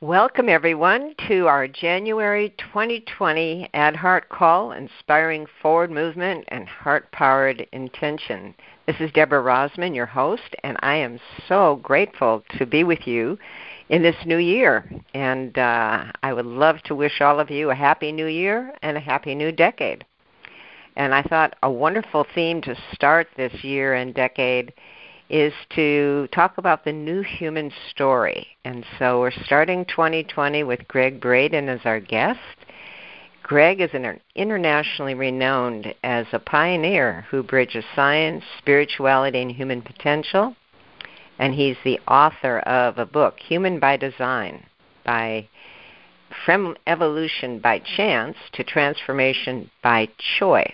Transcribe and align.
Welcome, 0.00 0.48
everyone, 0.48 1.16
to 1.26 1.48
our 1.48 1.66
January 1.66 2.54
2020 2.56 3.68
Ad 3.74 3.96
Heart 3.96 4.28
Call 4.28 4.70
Inspiring 4.70 5.44
Forward 5.60 5.90
Movement 5.90 6.44
and 6.46 6.68
Heart 6.68 7.10
Powered 7.10 7.66
Intention. 7.72 8.54
This 8.86 8.94
is 9.00 9.10
Deborah 9.10 9.42
Rozman, 9.42 9.96
your 9.96 10.06
host, 10.06 10.54
and 10.62 10.76
I 10.82 10.94
am 10.94 11.18
so 11.48 11.80
grateful 11.82 12.44
to 12.58 12.64
be 12.64 12.84
with 12.84 13.08
you 13.08 13.40
in 13.88 14.02
this 14.02 14.14
new 14.24 14.36
year. 14.36 14.88
And 15.14 15.58
uh, 15.58 16.04
I 16.22 16.32
would 16.32 16.46
love 16.46 16.80
to 16.84 16.94
wish 16.94 17.20
all 17.20 17.40
of 17.40 17.50
you 17.50 17.70
a 17.70 17.74
happy 17.74 18.12
new 18.12 18.26
year 18.26 18.72
and 18.82 18.96
a 18.96 19.00
happy 19.00 19.34
new 19.34 19.50
decade. 19.50 20.04
And 20.94 21.12
I 21.12 21.22
thought 21.22 21.56
a 21.64 21.70
wonderful 21.70 22.24
theme 22.36 22.62
to 22.62 22.76
start 22.92 23.26
this 23.36 23.64
year 23.64 23.94
and 23.94 24.14
decade 24.14 24.72
is 25.28 25.52
to 25.74 26.28
talk 26.32 26.58
about 26.58 26.84
the 26.84 26.92
new 26.92 27.22
human 27.22 27.70
story. 27.90 28.46
And 28.64 28.84
so 28.98 29.20
we're 29.20 29.30
starting 29.30 29.84
2020 29.84 30.64
with 30.64 30.88
Gregg 30.88 31.20
Braden 31.20 31.68
as 31.68 31.80
our 31.84 32.00
guest. 32.00 32.40
Gregg 33.42 33.80
is 33.80 33.90
an 33.94 34.20
internationally 34.34 35.14
renowned 35.14 35.94
as 36.02 36.26
a 36.32 36.38
pioneer 36.38 37.26
who 37.30 37.42
bridges 37.42 37.84
science, 37.94 38.44
spirituality, 38.58 39.40
and 39.40 39.52
human 39.52 39.82
potential. 39.82 40.54
And 41.38 41.54
he's 41.54 41.76
the 41.84 42.00
author 42.08 42.58
of 42.60 42.98
a 42.98 43.06
book, 43.06 43.38
Human 43.38 43.78
by 43.78 43.96
Design, 43.96 44.66
by 45.04 45.48
From 46.44 46.76
Evolution 46.86 47.58
by 47.58 47.78
Chance 47.78 48.36
to 48.52 48.64
Transformation 48.64 49.70
by 49.82 50.08
Choice 50.38 50.72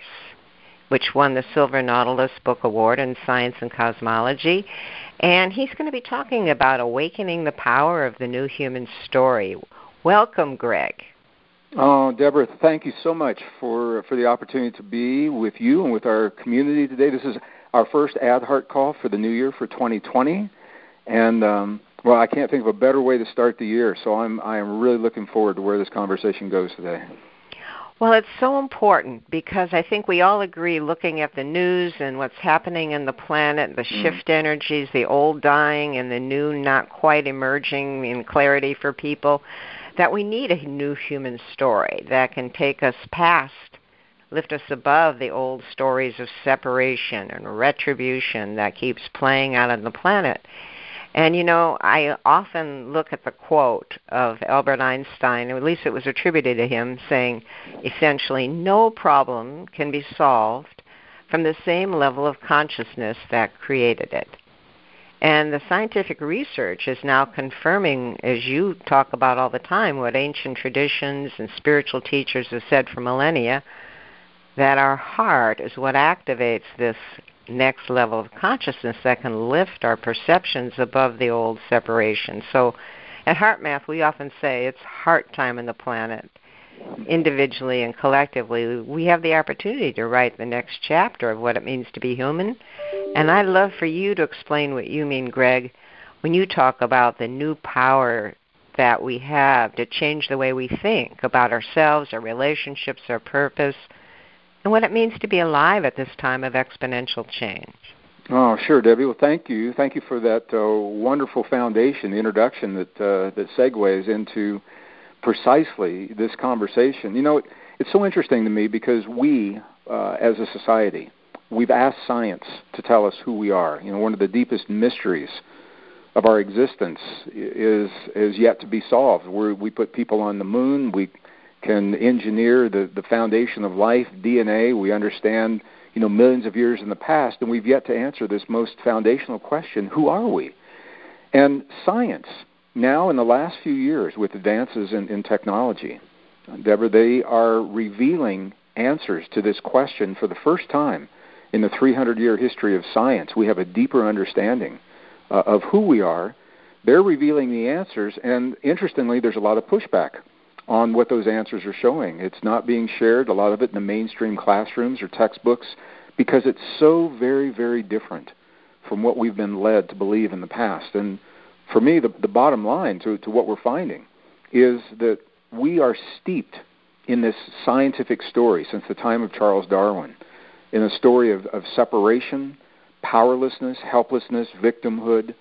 which 0.89 1.15
won 1.15 1.33
the 1.33 1.43
Silver 1.53 1.81
Nautilus 1.81 2.31
Book 2.43 2.59
Award 2.63 2.99
in 2.99 3.15
Science 3.25 3.55
and 3.61 3.71
Cosmology. 3.71 4.65
And 5.19 5.51
he's 5.51 5.69
going 5.77 5.87
to 5.87 5.91
be 5.91 6.01
talking 6.01 6.49
about 6.49 6.79
awakening 6.79 7.43
the 7.43 7.51
power 7.53 8.05
of 8.05 8.15
the 8.19 8.27
new 8.27 8.47
human 8.47 8.87
story. 9.05 9.55
Welcome, 10.03 10.55
Gregg. 10.55 11.03
Oh, 11.77 12.11
Deborah, 12.13 12.47
thank 12.61 12.85
you 12.85 12.93
so 13.03 13.13
much 13.13 13.41
for 13.59 14.03
for 14.03 14.15
the 14.15 14.25
opportunity 14.25 14.75
to 14.77 14.83
be 14.83 15.27
with 15.27 15.55
you 15.57 15.83
and 15.83 15.91
with 15.91 16.05
our 16.05 16.29
community 16.29 16.87
today. 16.87 17.09
This 17.09 17.23
is 17.23 17.35
our 17.73 17.85
first 17.91 18.15
Ad 18.17 18.43
Heart 18.43 18.69
call 18.69 18.95
for 19.01 19.09
the 19.09 19.17
new 19.17 19.29
year 19.29 19.51
for 19.51 19.67
2020, 19.67 20.49
and 21.07 21.43
um, 21.43 21.81
well, 22.05 22.17
I 22.17 22.27
can't 22.27 22.49
think 22.49 22.61
of 22.61 22.67
a 22.67 22.73
better 22.73 23.01
way 23.01 23.17
to 23.17 23.25
start 23.25 23.57
the 23.57 23.65
year. 23.65 23.97
So 24.05 24.15
I'm 24.15 24.39
I 24.39 24.57
am 24.57 24.79
really 24.79 24.97
looking 24.97 25.27
forward 25.27 25.57
to 25.57 25.61
where 25.61 25.77
this 25.77 25.89
conversation 25.89 26.49
goes 26.49 26.71
today. 26.77 27.03
Well, 27.97 28.11
it's 28.11 28.27
so 28.41 28.59
important 28.59 29.29
because 29.29 29.69
I 29.71 29.81
think 29.81 30.05
we 30.05 30.19
all 30.19 30.41
agree 30.41 30.81
looking 30.81 31.21
at 31.21 31.33
the 31.33 31.45
news 31.45 31.93
and 31.99 32.17
what's 32.17 32.35
happening 32.35 32.91
in 32.91 33.05
the 33.05 33.13
planet, 33.13 33.77
the 33.77 33.83
mm. 33.83 34.01
shift 34.01 34.29
energies, 34.29 34.89
the 34.91 35.05
old 35.05 35.39
dying 35.39 35.95
and 35.95 36.11
the 36.11 36.19
new 36.19 36.51
not 36.51 36.89
quite 36.89 37.25
emerging 37.25 38.03
in 38.03 38.25
clarity 38.25 38.73
for 38.73 38.91
people, 38.91 39.41
that 39.97 40.11
we 40.11 40.25
need 40.25 40.51
a 40.51 40.67
new 40.67 40.93
human 40.93 41.39
story 41.53 42.05
that 42.09 42.33
can 42.33 42.49
take 42.49 42.83
us 42.83 42.95
past, 43.13 43.53
lift 44.29 44.51
us 44.51 44.61
above 44.69 45.17
the 45.17 45.29
old 45.29 45.63
stories 45.71 46.19
of 46.19 46.27
separation 46.43 47.31
and 47.31 47.57
retribution 47.57 48.57
that 48.57 48.75
keeps 48.75 49.03
playing 49.13 49.55
out 49.55 49.69
on 49.69 49.85
the 49.85 49.91
planet 49.91 50.45
and 51.15 51.33
you 51.33 51.45
know, 51.45 51.77
I 51.79 52.17
often 52.25 52.91
look 52.91 53.13
at 53.13 53.23
the 53.23 53.31
quote 53.31 53.97
of 54.09 54.37
Albert 54.41 54.81
Einstein, 54.81 55.49
or 55.49 55.55
at 55.55 55.63
least 55.63 55.85
it 55.85 55.93
was 55.93 56.05
attributed 56.05 56.57
to 56.57 56.67
him, 56.67 56.99
saying 57.07 57.41
essentially, 57.85 58.49
no 58.49 58.89
problem 58.89 59.65
can 59.67 59.91
be 59.91 60.05
solved 60.17 60.83
from 61.31 61.43
the 61.43 61.55
same 61.63 61.93
level 61.93 62.27
of 62.27 62.41
consciousness 62.41 63.17
that 63.31 63.57
created 63.57 64.11
it. 64.11 64.27
And 65.21 65.53
the 65.53 65.61
scientific 65.69 66.19
research 66.19 66.85
is 66.89 66.97
now 67.01 67.23
confirming, 67.23 68.17
as 68.21 68.43
you 68.43 68.75
talk 68.85 69.13
about 69.13 69.37
all 69.37 69.49
the 69.49 69.57
time, 69.57 69.97
what 69.97 70.17
ancient 70.17 70.57
traditions 70.57 71.31
and 71.37 71.49
spiritual 71.55 72.01
teachers 72.01 72.47
have 72.47 72.63
said 72.69 72.89
for 72.89 72.99
millennia, 72.99 73.63
that 74.57 74.77
our 74.77 74.97
heart 74.97 75.61
is 75.61 75.77
what 75.77 75.95
activates 75.95 76.65
this 76.77 76.97
next 77.47 77.89
level 77.89 78.19
of 78.19 78.31
consciousness 78.31 78.97
that 79.03 79.21
can 79.21 79.49
lift 79.49 79.83
our 79.83 79.97
perceptions 79.97 80.73
above 80.77 81.17
the 81.17 81.29
old 81.29 81.59
separation. 81.69 82.41
So 82.51 82.75
at 83.25 83.37
HeartMath, 83.37 83.87
we 83.87 84.01
often 84.01 84.31
say 84.41 84.67
it's 84.67 84.79
heart 84.79 85.33
time 85.33 85.57
in 85.57 85.65
the 85.65 85.73
planet. 85.73 86.29
Individually 87.07 87.83
and 87.83 87.97
collectively, 87.97 88.81
we 88.81 89.05
have 89.05 89.21
the 89.21 89.33
opportunity 89.33 89.93
to 89.93 90.07
write 90.07 90.37
the 90.37 90.45
next 90.45 90.79
chapter 90.81 91.31
of 91.31 91.39
what 91.39 91.57
it 91.57 91.63
means 91.63 91.87
to 91.93 91.99
be 91.99 92.15
human. 92.15 92.55
And 93.15 93.31
I'd 93.31 93.45
love 93.45 93.71
for 93.79 93.85
you 93.85 94.13
to 94.15 94.23
explain 94.23 94.73
what 94.73 94.87
you 94.87 95.05
mean, 95.05 95.29
Gregg, 95.29 95.71
when 96.21 96.33
you 96.33 96.45
talk 96.45 96.81
about 96.81 97.17
the 97.17 97.27
new 97.27 97.55
power 97.55 98.35
that 98.77 99.01
we 99.01 99.17
have 99.19 99.73
to 99.75 99.85
change 99.85 100.27
the 100.27 100.37
way 100.37 100.53
we 100.53 100.67
think 100.67 101.23
about 101.23 101.53
ourselves, 101.53 102.09
our 102.11 102.19
relationships, 102.19 103.01
our 103.07 103.19
purpose, 103.19 103.75
and 104.65 104.71
what 104.71 104.83
it 104.83 104.91
means 104.91 105.13
to 105.19 105.27
be 105.27 105.39
alive 105.39 105.85
at 105.85 105.95
this 105.95 106.09
time 106.17 106.43
of 106.43 106.53
exponential 106.53 107.25
change. 107.29 107.75
Oh, 108.31 108.57
sure, 108.65 108.81
Debbie. 108.81 109.05
Well, 109.05 109.15
thank 109.17 109.47
you. 109.47 109.71
Thank 109.73 109.93
you 109.93 110.01
for 110.07 110.19
that 110.19 110.45
uh, 110.51 110.67
wonderful 110.67 111.45
foundation, 111.47 112.09
the 112.09 112.17
introduction 112.17 112.73
that 112.73 112.99
uh, 112.99 113.29
that 113.35 113.47
segues 113.55 114.09
into 114.09 114.59
precisely 115.21 116.07
this 116.07 116.31
conversation. 116.41 117.15
You 117.15 117.21
know, 117.21 117.37
it, 117.37 117.45
it's 117.79 117.91
so 117.91 118.03
interesting 118.03 118.43
to 118.43 118.49
me 118.49 118.67
because 118.67 119.05
we, 119.07 119.59
uh, 119.87 120.17
as 120.19 120.39
a 120.39 120.47
society, 120.51 121.11
we've 121.51 121.69
asked 121.69 121.99
science 122.07 122.45
to 122.73 122.81
tell 122.81 123.05
us 123.05 123.13
who 123.23 123.37
we 123.37 123.51
are. 123.51 123.79
You 123.83 123.91
know, 123.91 123.99
one 123.99 124.13
of 124.13 124.19
the 124.19 124.27
deepest 124.27 124.67
mysteries 124.67 125.29
of 126.15 126.25
our 126.25 126.39
existence 126.39 126.99
is 127.27 127.91
is 128.15 128.39
yet 128.39 128.59
to 128.61 128.65
be 128.65 128.81
solved. 128.89 129.27
we 129.27 129.53
we 129.53 129.69
put 129.69 129.93
people 129.93 130.21
on 130.21 130.39
the 130.39 130.45
moon. 130.45 130.91
We 130.91 131.11
can 131.65 131.95
engineer 131.95 132.69
the, 132.69 132.89
the 132.93 133.01
foundation 133.03 133.63
of 133.63 133.71
life, 133.73 134.07
DNA. 134.21 134.79
We 134.79 134.91
understand, 134.91 135.61
you 135.93 136.01
know, 136.01 136.09
millions 136.09 136.45
of 136.45 136.55
years 136.55 136.79
in 136.81 136.89
the 136.89 136.95
past, 136.95 137.37
and 137.41 137.49
we've 137.49 137.65
yet 137.65 137.85
to 137.87 137.97
answer 137.97 138.27
this 138.27 138.43
most 138.47 138.75
foundational 138.83 139.39
question: 139.39 139.87
Who 139.87 140.07
are 140.07 140.27
we? 140.27 140.51
And 141.33 141.63
science, 141.85 142.27
now 142.75 143.09
in 143.09 143.15
the 143.15 143.23
last 143.23 143.57
few 143.63 143.73
years, 143.73 144.13
with 144.15 144.35
advances 144.35 144.93
in, 144.93 145.09
in 145.09 145.23
technology, 145.23 145.99
Deborah, 146.63 146.89
they 146.89 147.23
are 147.23 147.61
revealing 147.61 148.53
answers 148.75 149.25
to 149.33 149.41
this 149.41 149.59
question 149.59 150.15
for 150.19 150.27
the 150.27 150.35
first 150.43 150.69
time 150.69 151.09
in 151.51 151.61
the 151.61 151.69
300-year 151.69 152.37
history 152.37 152.75
of 152.75 152.83
science. 152.93 153.31
We 153.35 153.47
have 153.47 153.57
a 153.57 153.65
deeper 153.65 154.07
understanding 154.07 154.79
uh, 155.31 155.43
of 155.45 155.63
who 155.63 155.81
we 155.81 156.01
are. 156.01 156.35
They're 156.83 157.01
revealing 157.01 157.49
the 157.49 157.67
answers, 157.67 158.13
and 158.23 158.55
interestingly, 158.61 159.19
there's 159.19 159.37
a 159.37 159.39
lot 159.39 159.57
of 159.57 159.65
pushback 159.65 160.11
on 160.67 160.93
what 160.93 161.09
those 161.09 161.27
answers 161.27 161.63
are 161.65 161.73
showing. 161.73 162.19
It's 162.19 162.43
not 162.43 162.65
being 162.65 162.89
shared, 162.97 163.29
a 163.29 163.33
lot 163.33 163.51
of 163.51 163.61
it 163.61 163.69
in 163.69 163.75
the 163.75 163.81
mainstream 163.81 164.35
classrooms 164.35 165.01
or 165.01 165.07
textbooks, 165.07 165.67
because 166.17 166.43
it's 166.45 166.59
so 166.79 167.15
very, 167.19 167.51
very 167.51 167.83
different 167.83 168.31
from 168.87 169.03
what 169.03 169.17
we've 169.17 169.35
been 169.35 169.59
led 169.59 169.89
to 169.89 169.95
believe 169.95 170.33
in 170.33 170.41
the 170.41 170.47
past. 170.47 170.95
And 170.95 171.19
for 171.71 171.81
me, 171.81 171.99
the, 171.99 172.13
the 172.21 172.27
bottom 172.27 172.65
line 172.65 172.99
to, 172.99 173.17
to 173.19 173.29
what 173.29 173.47
we're 173.47 173.61
finding 173.61 174.05
is 174.51 174.81
that 174.99 175.19
we 175.51 175.79
are 175.79 175.95
steeped 176.21 176.55
in 177.07 177.21
this 177.21 177.35
scientific 177.63 178.21
story 178.23 178.65
since 178.69 178.83
the 178.87 178.95
time 178.95 179.21
of 179.21 179.31
Charles 179.31 179.67
Darwin, 179.67 180.15
in 180.71 180.81
a 180.81 180.89
story 180.89 181.31
of, 181.31 181.45
of 181.47 181.63
separation, 181.75 182.57
powerlessness, 183.03 183.77
helplessness, 183.83 184.47
victimhood, 184.61 185.35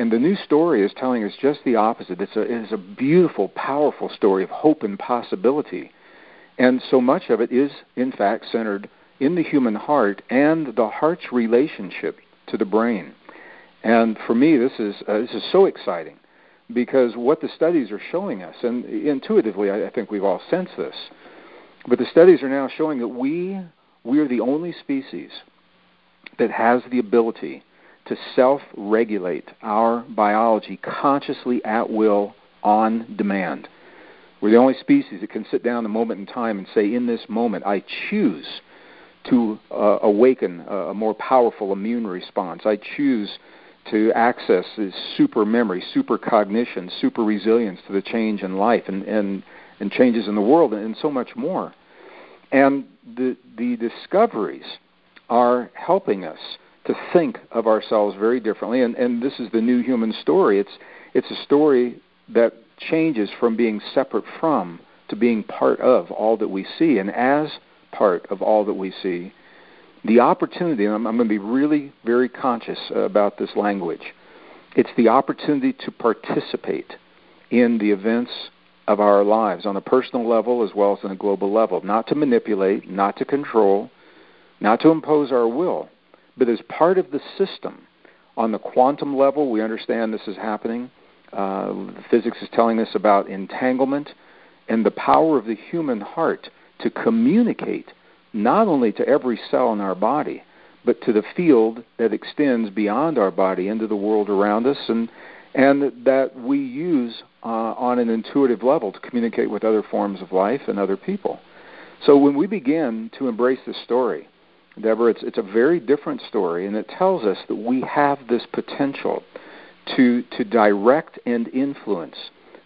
and 0.00 0.10
the 0.10 0.18
new 0.18 0.34
story 0.34 0.82
is 0.82 0.92
telling 0.96 1.24
us 1.24 1.32
just 1.42 1.60
the 1.62 1.76
opposite. 1.76 2.22
It's 2.22 2.34
a, 2.34 2.40
it 2.40 2.64
is 2.64 2.72
a 2.72 2.78
beautiful, 2.78 3.48
powerful 3.50 4.08
story 4.08 4.42
of 4.42 4.48
hope 4.48 4.82
and 4.82 4.98
possibility. 4.98 5.92
And 6.56 6.80
so 6.90 7.02
much 7.02 7.24
of 7.28 7.42
it 7.42 7.52
is, 7.52 7.70
in 7.96 8.10
fact, 8.10 8.46
centered 8.50 8.88
in 9.20 9.34
the 9.34 9.42
human 9.42 9.74
heart 9.74 10.22
and 10.30 10.74
the 10.74 10.88
heart's 10.88 11.30
relationship 11.30 12.16
to 12.46 12.56
the 12.56 12.64
brain. 12.64 13.12
And 13.84 14.16
for 14.26 14.34
me, 14.34 14.56
this 14.56 14.72
is, 14.78 14.94
uh, 15.06 15.18
this 15.18 15.32
is 15.32 15.44
so 15.52 15.66
exciting 15.66 16.16
because 16.72 17.14
what 17.14 17.42
the 17.42 17.50
studies 17.54 17.90
are 17.90 18.00
showing 18.10 18.42
us, 18.42 18.56
and 18.62 18.86
intuitively 18.86 19.70
I, 19.70 19.88
I 19.88 19.90
think 19.90 20.10
we've 20.10 20.24
all 20.24 20.40
sensed 20.48 20.78
this, 20.78 20.96
but 21.86 21.98
the 21.98 22.06
studies 22.10 22.42
are 22.42 22.48
now 22.48 22.70
showing 22.74 23.00
that 23.00 23.08
we, 23.08 23.60
we 24.04 24.18
are 24.18 24.28
the 24.28 24.40
only 24.40 24.72
species 24.80 25.30
that 26.38 26.50
has 26.50 26.80
the 26.90 27.00
ability 27.00 27.64
to 28.10 28.16
self 28.34 28.60
regulate 28.76 29.48
our 29.62 30.04
biology 30.10 30.76
consciously 30.76 31.64
at 31.64 31.88
will 31.88 32.34
on 32.62 33.14
demand. 33.16 33.68
We're 34.40 34.50
the 34.50 34.56
only 34.56 34.74
species 34.80 35.20
that 35.20 35.30
can 35.30 35.46
sit 35.50 35.62
down 35.62 35.86
a 35.86 35.88
moment 35.88 36.20
in 36.20 36.26
time 36.26 36.58
and 36.58 36.66
say, 36.74 36.94
in 36.94 37.06
this 37.06 37.20
moment, 37.28 37.64
I 37.64 37.84
choose 38.10 38.46
to 39.28 39.58
uh, 39.70 39.98
awaken 40.02 40.60
a 40.66 40.92
more 40.94 41.14
powerful 41.14 41.72
immune 41.72 42.06
response. 42.06 42.62
I 42.64 42.78
choose 42.96 43.30
to 43.90 44.12
access 44.14 44.64
this 44.76 44.94
super 45.16 45.44
memory, 45.44 45.84
super 45.94 46.18
cognition, 46.18 46.90
super 47.00 47.22
resilience 47.22 47.80
to 47.86 47.92
the 47.92 48.02
change 48.02 48.42
in 48.42 48.56
life 48.56 48.84
and, 48.88 49.02
and, 49.04 49.42
and 49.78 49.92
changes 49.92 50.26
in 50.26 50.34
the 50.34 50.40
world, 50.40 50.72
and 50.72 50.96
so 51.00 51.10
much 51.10 51.36
more. 51.36 51.72
And 52.50 52.86
the, 53.16 53.36
the 53.56 53.76
discoveries 53.76 54.64
are 55.28 55.70
helping 55.74 56.24
us 56.24 56.38
to 56.86 56.94
think 57.12 57.38
of 57.50 57.66
ourselves 57.66 58.16
very 58.18 58.40
differently. 58.40 58.82
And, 58.82 58.94
and 58.96 59.22
this 59.22 59.34
is 59.38 59.50
the 59.52 59.60
new 59.60 59.82
human 59.82 60.12
story. 60.22 60.58
It's, 60.58 60.78
it's 61.14 61.30
a 61.30 61.42
story 61.44 62.00
that 62.28 62.54
changes 62.78 63.28
from 63.38 63.56
being 63.56 63.80
separate 63.94 64.24
from 64.38 64.80
to 65.08 65.16
being 65.16 65.42
part 65.42 65.80
of 65.80 66.10
all 66.10 66.36
that 66.38 66.48
we 66.48 66.66
see. 66.78 66.98
And 66.98 67.10
as 67.10 67.48
part 67.92 68.26
of 68.30 68.40
all 68.40 68.64
that 68.64 68.74
we 68.74 68.92
see, 69.02 69.32
the 70.04 70.20
opportunity, 70.20 70.86
and 70.86 70.94
I'm, 70.94 71.06
I'm 71.06 71.16
going 71.16 71.28
to 71.28 71.32
be 71.32 71.38
really 71.38 71.92
very 72.04 72.28
conscious 72.28 72.78
about 72.94 73.38
this 73.38 73.50
language, 73.56 74.02
it's 74.76 74.90
the 74.96 75.08
opportunity 75.08 75.74
to 75.84 75.90
participate 75.90 76.94
in 77.50 77.78
the 77.78 77.90
events 77.90 78.30
of 78.86 79.00
our 79.00 79.22
lives 79.22 79.66
on 79.66 79.76
a 79.76 79.80
personal 79.80 80.28
level 80.28 80.64
as 80.64 80.70
well 80.74 80.96
as 80.96 81.04
on 81.04 81.10
a 81.10 81.16
global 81.16 81.52
level, 81.52 81.84
not 81.84 82.06
to 82.08 82.14
manipulate, 82.14 82.88
not 82.88 83.16
to 83.16 83.24
control, 83.24 83.90
not 84.60 84.80
to 84.80 84.88
impose 84.88 85.32
our 85.32 85.48
will, 85.48 85.88
but 86.40 86.48
as 86.48 86.58
part 86.70 86.96
of 86.96 87.10
the 87.10 87.20
system. 87.36 87.86
On 88.36 88.50
the 88.50 88.58
quantum 88.58 89.14
level, 89.14 89.50
we 89.50 89.62
understand 89.62 90.12
this 90.12 90.26
is 90.26 90.36
happening. 90.36 90.90
Uh, 91.34 91.92
physics 92.10 92.38
is 92.40 92.48
telling 92.54 92.80
us 92.80 92.88
about 92.94 93.28
entanglement 93.28 94.08
and 94.68 94.84
the 94.84 94.90
power 94.90 95.36
of 95.36 95.44
the 95.44 95.54
human 95.54 96.00
heart 96.00 96.48
to 96.80 96.88
communicate 96.88 97.92
not 98.32 98.66
only 98.66 98.90
to 98.90 99.06
every 99.06 99.38
cell 99.50 99.72
in 99.74 99.80
our 99.80 99.94
body, 99.94 100.42
but 100.84 101.02
to 101.02 101.12
the 101.12 101.22
field 101.36 101.84
that 101.98 102.14
extends 102.14 102.70
beyond 102.70 103.18
our 103.18 103.30
body 103.30 103.68
into 103.68 103.86
the 103.86 103.94
world 103.94 104.30
around 104.30 104.66
us, 104.66 104.78
and 104.88 105.10
and 105.54 105.92
that 106.06 106.30
we 106.40 106.58
use 106.58 107.22
uh, 107.42 107.74
on 107.76 107.98
an 107.98 108.08
intuitive 108.08 108.62
level 108.62 108.92
to 108.92 109.00
communicate 109.00 109.50
with 109.50 109.64
other 109.64 109.82
forms 109.82 110.22
of 110.22 110.32
life 110.32 110.62
and 110.68 110.78
other 110.78 110.96
people. 110.96 111.38
So 112.06 112.16
when 112.16 112.34
we 112.34 112.46
begin 112.46 113.10
to 113.18 113.28
embrace 113.28 113.58
this 113.66 113.76
story, 113.84 114.26
Deborah, 114.80 115.10
it's, 115.10 115.22
it's 115.22 115.38
a 115.38 115.42
very 115.42 115.80
different 115.80 116.20
story, 116.28 116.66
and 116.66 116.76
it 116.76 116.88
tells 116.98 117.24
us 117.24 117.38
that 117.48 117.56
we 117.56 117.82
have 117.82 118.18
this 118.28 118.42
potential 118.52 119.22
to, 119.96 120.22
to 120.36 120.44
direct 120.44 121.18
and 121.26 121.48
influence 121.48 122.16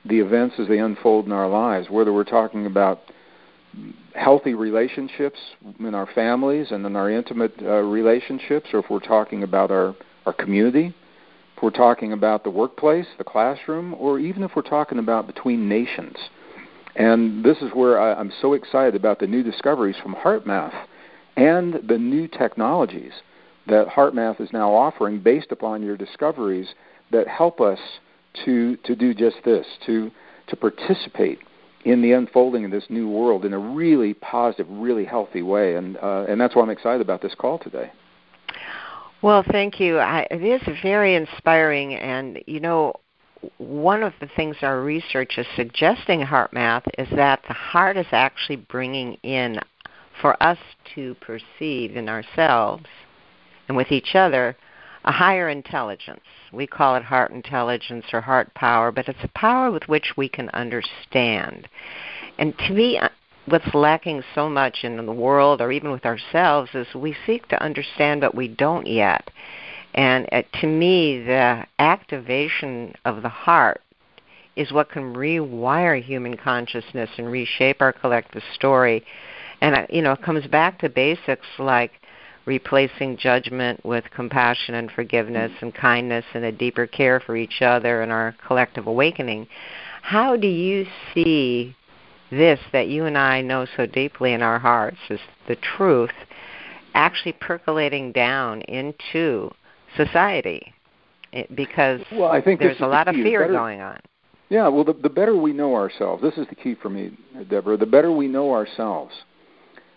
the 0.04 0.20
events 0.20 0.56
as 0.58 0.68
they 0.68 0.78
unfold 0.78 1.26
in 1.26 1.32
our 1.32 1.48
lives, 1.48 1.88
whether 1.88 2.12
we're 2.12 2.24
talking 2.24 2.66
about 2.66 3.00
healthy 4.14 4.54
relationships 4.54 5.38
in 5.80 5.94
our 5.94 6.06
families 6.14 6.68
and 6.70 6.84
in 6.86 6.94
our 6.94 7.10
intimate 7.10 7.54
uh, 7.62 7.80
relationships, 7.80 8.68
or 8.72 8.80
if 8.80 8.86
we're 8.90 9.00
talking 9.00 9.42
about 9.42 9.70
our, 9.70 9.94
our 10.26 10.32
community, 10.32 10.94
if 11.56 11.62
we're 11.62 11.70
talking 11.70 12.12
about 12.12 12.44
the 12.44 12.50
workplace, 12.50 13.06
the 13.18 13.24
classroom, 13.24 13.94
or 13.94 14.18
even 14.18 14.42
if 14.42 14.52
we're 14.54 14.62
talking 14.62 14.98
about 14.98 15.26
between 15.26 15.68
nations. 15.68 16.16
And 16.96 17.44
this 17.44 17.56
is 17.58 17.70
where 17.72 17.98
I, 17.98 18.14
I'm 18.14 18.32
so 18.40 18.52
excited 18.52 18.94
about 18.94 19.18
the 19.18 19.26
new 19.26 19.42
discoveries 19.42 19.96
from 20.02 20.14
HeartMath 20.14 20.86
and 21.36 21.80
the 21.88 21.98
new 21.98 22.28
technologies 22.28 23.12
that 23.66 23.88
HeartMath 23.88 24.40
is 24.40 24.52
now 24.52 24.72
offering 24.72 25.20
based 25.20 25.50
upon 25.50 25.82
your 25.82 25.96
discoveries 25.96 26.68
that 27.10 27.26
help 27.26 27.60
us 27.60 27.78
to, 28.44 28.76
to 28.78 28.94
do 28.94 29.14
just 29.14 29.36
this, 29.44 29.66
to, 29.86 30.10
to 30.48 30.56
participate 30.56 31.38
in 31.84 32.02
the 32.02 32.12
unfolding 32.12 32.64
of 32.64 32.70
this 32.70 32.84
new 32.88 33.08
world 33.08 33.44
in 33.44 33.52
a 33.52 33.58
really 33.58 34.14
positive, 34.14 34.66
really 34.70 35.04
healthy 35.04 35.42
way. 35.42 35.76
And, 35.76 35.96
uh, 35.98 36.24
and 36.28 36.40
that's 36.40 36.54
why 36.54 36.62
I'm 36.62 36.70
excited 36.70 37.00
about 37.00 37.22
this 37.22 37.34
call 37.34 37.58
today. 37.58 37.92
Well, 39.22 39.44
thank 39.50 39.80
you. 39.80 39.98
I, 39.98 40.26
it 40.30 40.42
is 40.42 40.62
very 40.82 41.14
inspiring. 41.14 41.94
And, 41.94 42.40
you 42.46 42.60
know, 42.60 42.94
one 43.58 44.02
of 44.02 44.12
the 44.20 44.28
things 44.36 44.56
our 44.62 44.80
research 44.80 45.38
is 45.38 45.46
suggesting 45.56 46.20
HeartMath 46.20 46.82
is 46.98 47.08
that 47.16 47.40
the 47.46 47.54
heart 47.54 47.96
is 47.96 48.06
actually 48.12 48.56
bringing 48.56 49.14
in 49.22 49.60
for 50.24 50.42
us 50.42 50.56
to 50.94 51.14
perceive 51.16 51.96
in 51.96 52.08
ourselves 52.08 52.86
and 53.68 53.76
with 53.76 53.92
each 53.92 54.14
other 54.14 54.56
a 55.04 55.12
higher 55.12 55.50
intelligence. 55.50 56.24
We 56.50 56.66
call 56.66 56.96
it 56.96 57.02
heart 57.02 57.30
intelligence 57.30 58.06
or 58.10 58.22
heart 58.22 58.54
power, 58.54 58.90
but 58.90 59.06
it's 59.06 59.22
a 59.22 59.38
power 59.38 59.70
with 59.70 59.86
which 59.86 60.14
we 60.16 60.30
can 60.30 60.48
understand. 60.54 61.68
And 62.38 62.56
to 62.56 62.72
me, 62.72 62.96
uh, 62.96 63.10
what's 63.44 63.74
lacking 63.74 64.22
so 64.34 64.48
much 64.48 64.78
in 64.82 64.96
the 64.96 65.12
world 65.12 65.60
or 65.60 65.70
even 65.70 65.90
with 65.90 66.06
ourselves 66.06 66.70
is 66.72 66.86
we 66.94 67.14
seek 67.26 67.46
to 67.48 67.62
understand, 67.62 68.22
but 68.22 68.34
we 68.34 68.48
don't 68.48 68.86
yet. 68.86 69.30
And 69.92 70.26
uh, 70.32 70.40
to 70.62 70.66
me, 70.66 71.22
the 71.22 71.66
activation 71.78 72.94
of 73.04 73.20
the 73.20 73.28
heart 73.28 73.82
is 74.56 74.72
what 74.72 74.90
can 74.90 75.14
rewire 75.14 76.02
human 76.02 76.38
consciousness 76.38 77.10
and 77.18 77.30
reshape 77.30 77.82
our 77.82 77.92
collective 77.92 78.42
story. 78.54 79.04
And 79.64 79.74
uh, 79.74 79.86
you 79.88 80.02
know, 80.02 80.12
it 80.12 80.20
comes 80.20 80.46
back 80.46 80.78
to 80.80 80.90
basics 80.90 81.46
like 81.58 81.92
replacing 82.44 83.16
judgment 83.16 83.82
with 83.82 84.04
compassion 84.14 84.74
and 84.74 84.90
forgiveness 84.90 85.50
and 85.62 85.74
kindness 85.74 86.26
and 86.34 86.44
a 86.44 86.52
deeper 86.52 86.86
care 86.86 87.18
for 87.18 87.34
each 87.34 87.62
other 87.62 88.02
and 88.02 88.12
our 88.12 88.34
collective 88.46 88.86
awakening. 88.86 89.46
How 90.02 90.36
do 90.36 90.48
you 90.48 90.84
see 91.14 91.74
this 92.30 92.60
that 92.72 92.88
you 92.88 93.06
and 93.06 93.16
I 93.16 93.40
know 93.40 93.66
so 93.74 93.86
deeply 93.86 94.34
in 94.34 94.42
our 94.42 94.58
hearts 94.58 94.98
is 95.08 95.20
the 95.48 95.56
truth 95.56 96.12
actually 96.92 97.32
percolating 97.32 98.12
down 98.12 98.60
into 98.62 99.50
society? 99.96 100.74
It, 101.32 101.56
because 101.56 102.02
well, 102.12 102.30
I 102.30 102.42
think 102.42 102.60
there's 102.60 102.76
a 102.76 102.80
the 102.80 102.88
lot 102.88 103.08
of 103.08 103.14
fear 103.14 103.40
better, 103.40 103.54
going 103.54 103.80
on. 103.80 103.98
Yeah, 104.50 104.68
well, 104.68 104.84
the, 104.84 104.92
the 104.92 105.08
better 105.08 105.34
we 105.34 105.54
know 105.54 105.74
ourselves, 105.74 106.22
this 106.22 106.36
is 106.36 106.46
the 106.48 106.54
key 106.54 106.74
for 106.74 106.90
me, 106.90 107.16
Deborah, 107.48 107.78
the 107.78 107.86
better 107.86 108.12
we 108.12 108.28
know 108.28 108.52
ourselves, 108.52 109.14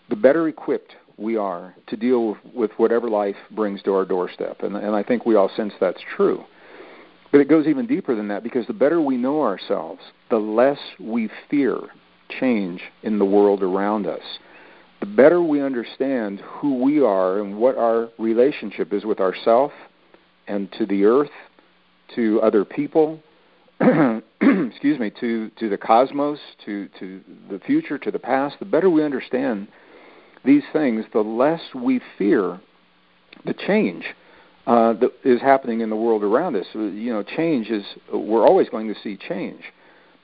the 0.08 0.16
better 0.16 0.48
equipped 0.48 0.94
we 1.16 1.36
are 1.36 1.74
to 1.88 1.96
deal 1.96 2.28
with, 2.28 2.38
with 2.54 2.70
whatever 2.76 3.08
life 3.08 3.36
brings 3.50 3.82
to 3.82 3.92
our 3.92 4.04
doorstep. 4.04 4.62
And, 4.62 4.76
and 4.76 4.94
I 4.94 5.02
think 5.02 5.26
we 5.26 5.34
all 5.34 5.50
sense 5.56 5.72
that's 5.80 6.00
true. 6.16 6.44
But 7.30 7.40
it 7.40 7.48
goes 7.48 7.66
even 7.66 7.86
deeper 7.86 8.14
than 8.14 8.28
that 8.28 8.42
because 8.42 8.66
the 8.66 8.72
better 8.72 9.00
we 9.00 9.16
know 9.16 9.42
ourselves, 9.42 10.00
the 10.30 10.38
less 10.38 10.78
we 10.98 11.28
fear 11.50 11.78
change 12.40 12.80
in 13.02 13.18
the 13.18 13.24
world 13.24 13.62
around 13.62 14.06
us. 14.06 14.22
The 15.00 15.06
better 15.06 15.42
we 15.42 15.60
understand 15.60 16.40
who 16.40 16.82
we 16.82 17.00
are 17.00 17.40
and 17.40 17.58
what 17.58 17.76
our 17.76 18.08
relationship 18.18 18.92
is 18.92 19.04
with 19.04 19.20
ourself 19.20 19.72
and 20.46 20.72
to 20.72 20.86
the 20.86 21.04
earth, 21.04 21.30
to 22.14 22.40
other 22.40 22.64
people, 22.64 23.20
excuse 23.80 24.98
me, 24.98 25.10
to, 25.20 25.50
to 25.50 25.68
the 25.68 25.78
cosmos, 25.78 26.38
to, 26.64 26.88
to 26.98 27.20
the 27.50 27.60
future, 27.60 27.98
to 27.98 28.10
the 28.10 28.18
past, 28.18 28.56
the 28.58 28.64
better 28.64 28.90
we 28.90 29.04
understand 29.04 29.68
these 30.44 30.62
things, 30.72 31.04
the 31.12 31.20
less 31.20 31.60
we 31.74 32.00
fear 32.16 32.60
the 33.44 33.54
change 33.54 34.04
uh, 34.66 34.92
that 34.94 35.10
is 35.24 35.40
happening 35.40 35.80
in 35.80 35.90
the 35.90 35.96
world 35.96 36.22
around 36.22 36.56
us. 36.56 36.66
Uh, 36.74 36.80
you 36.80 37.12
know, 37.12 37.22
change 37.22 37.68
is, 37.68 37.84
we're 38.12 38.46
always 38.46 38.68
going 38.68 38.88
to 38.88 39.00
see 39.02 39.16
change, 39.16 39.62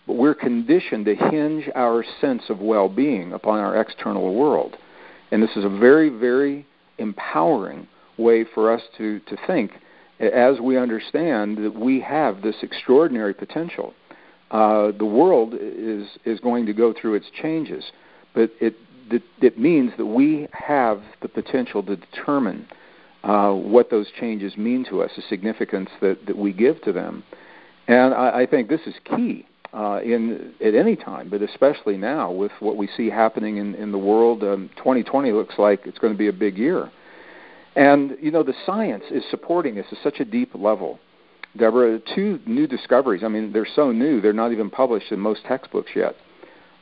but 0.07 0.15
we're 0.17 0.35
conditioned 0.35 1.05
to 1.07 1.15
hinge 1.15 1.69
our 1.75 2.05
sense 2.21 2.43
of 2.49 2.59
well 2.61 2.89
being 2.89 3.33
upon 3.33 3.59
our 3.59 3.81
external 3.81 4.35
world. 4.35 4.77
And 5.31 5.43
this 5.43 5.57
is 5.57 5.65
a 5.65 5.69
very, 5.69 6.11
very 6.11 6.67
empowering 6.99 7.89
way 8.19 8.45
for 8.55 8.73
us 8.73 8.83
to, 8.99 9.19
to 9.21 9.37
think 9.47 9.73
as 10.21 10.61
we 10.61 10.79
understand 10.79 11.59
that 11.59 11.75
we 11.75 12.01
have 12.01 12.43
this 12.43 12.57
extraordinary 12.63 13.35
potential. 13.35 13.95
Uh, 14.51 14.93
the 14.99 15.05
world 15.05 15.55
is, 15.59 16.07
is 16.25 16.39
going 16.41 16.67
to 16.67 16.73
go 16.73 16.95
through 16.99 17.15
its 17.15 17.27
changes, 17.43 17.85
but 18.35 18.51
it 18.61 18.77
that, 19.11 19.59
means 19.59 19.93
that 19.97 20.07
we 20.07 20.49
have 20.53 21.03
the 21.23 21.29
potential 21.29 21.83
to 21.83 21.97
determine 21.97 22.67
uh, 23.23 23.53
what 23.53 23.91
those 23.91 24.07
changes 24.19 24.57
mean 24.57 24.85
to 24.91 25.03
us, 25.03 25.11
the 25.17 25.23
significance 25.29 25.91
that, 26.01 26.27
that 26.27 26.37
we 26.37 26.53
give 26.53 26.81
to 26.83 26.93
them. 26.93 27.25
And 27.89 28.15
I, 28.15 28.43
I 28.43 28.47
think 28.47 28.69
this 28.69 28.81
is 28.87 28.95
key 29.05 29.47
uh, 29.73 30.01
in 30.03 30.55
at 30.65 30.75
any 30.75 30.97
time, 30.97 31.29
but 31.29 31.43
especially 31.43 31.97
now 31.97 32.31
with 32.31 32.53
what 32.61 32.77
we 32.77 32.89
see 32.97 33.11
happening 33.11 33.57
in, 33.57 33.75
in 33.75 33.93
the 33.93 33.99
world. 33.99 34.43
Um, 34.43 34.71
2020 34.77 35.33
looks 35.33 35.55
like 35.59 35.81
it's 35.85 35.99
going 35.99 36.13
to 36.13 36.19
be 36.19 36.29
a 36.29 36.33
big 36.33 36.57
year. 36.57 36.91
And, 37.77 38.17
you 38.21 38.31
know, 38.31 38.43
the 38.43 38.55
science 38.65 39.05
is 39.11 39.25
supporting 39.31 39.75
this 39.75 39.87
at 39.91 39.99
such 40.03 40.21
a 40.21 40.25
deep 40.25 40.55
level. 40.55 41.01
Deborah, 41.57 42.01
two 42.15 42.41
new 42.47 42.67
discoveries. 42.67 43.23
I 43.25 43.29
mean, 43.29 43.53
they're 43.53 43.67
so 43.75 43.91
new, 43.91 44.21
they're 44.21 44.33
not 44.33 44.53
even 44.53 44.71
published 44.71 45.11
in 45.13 45.19
most 45.19 45.45
textbooks 45.45 45.91
yet. 45.95 46.15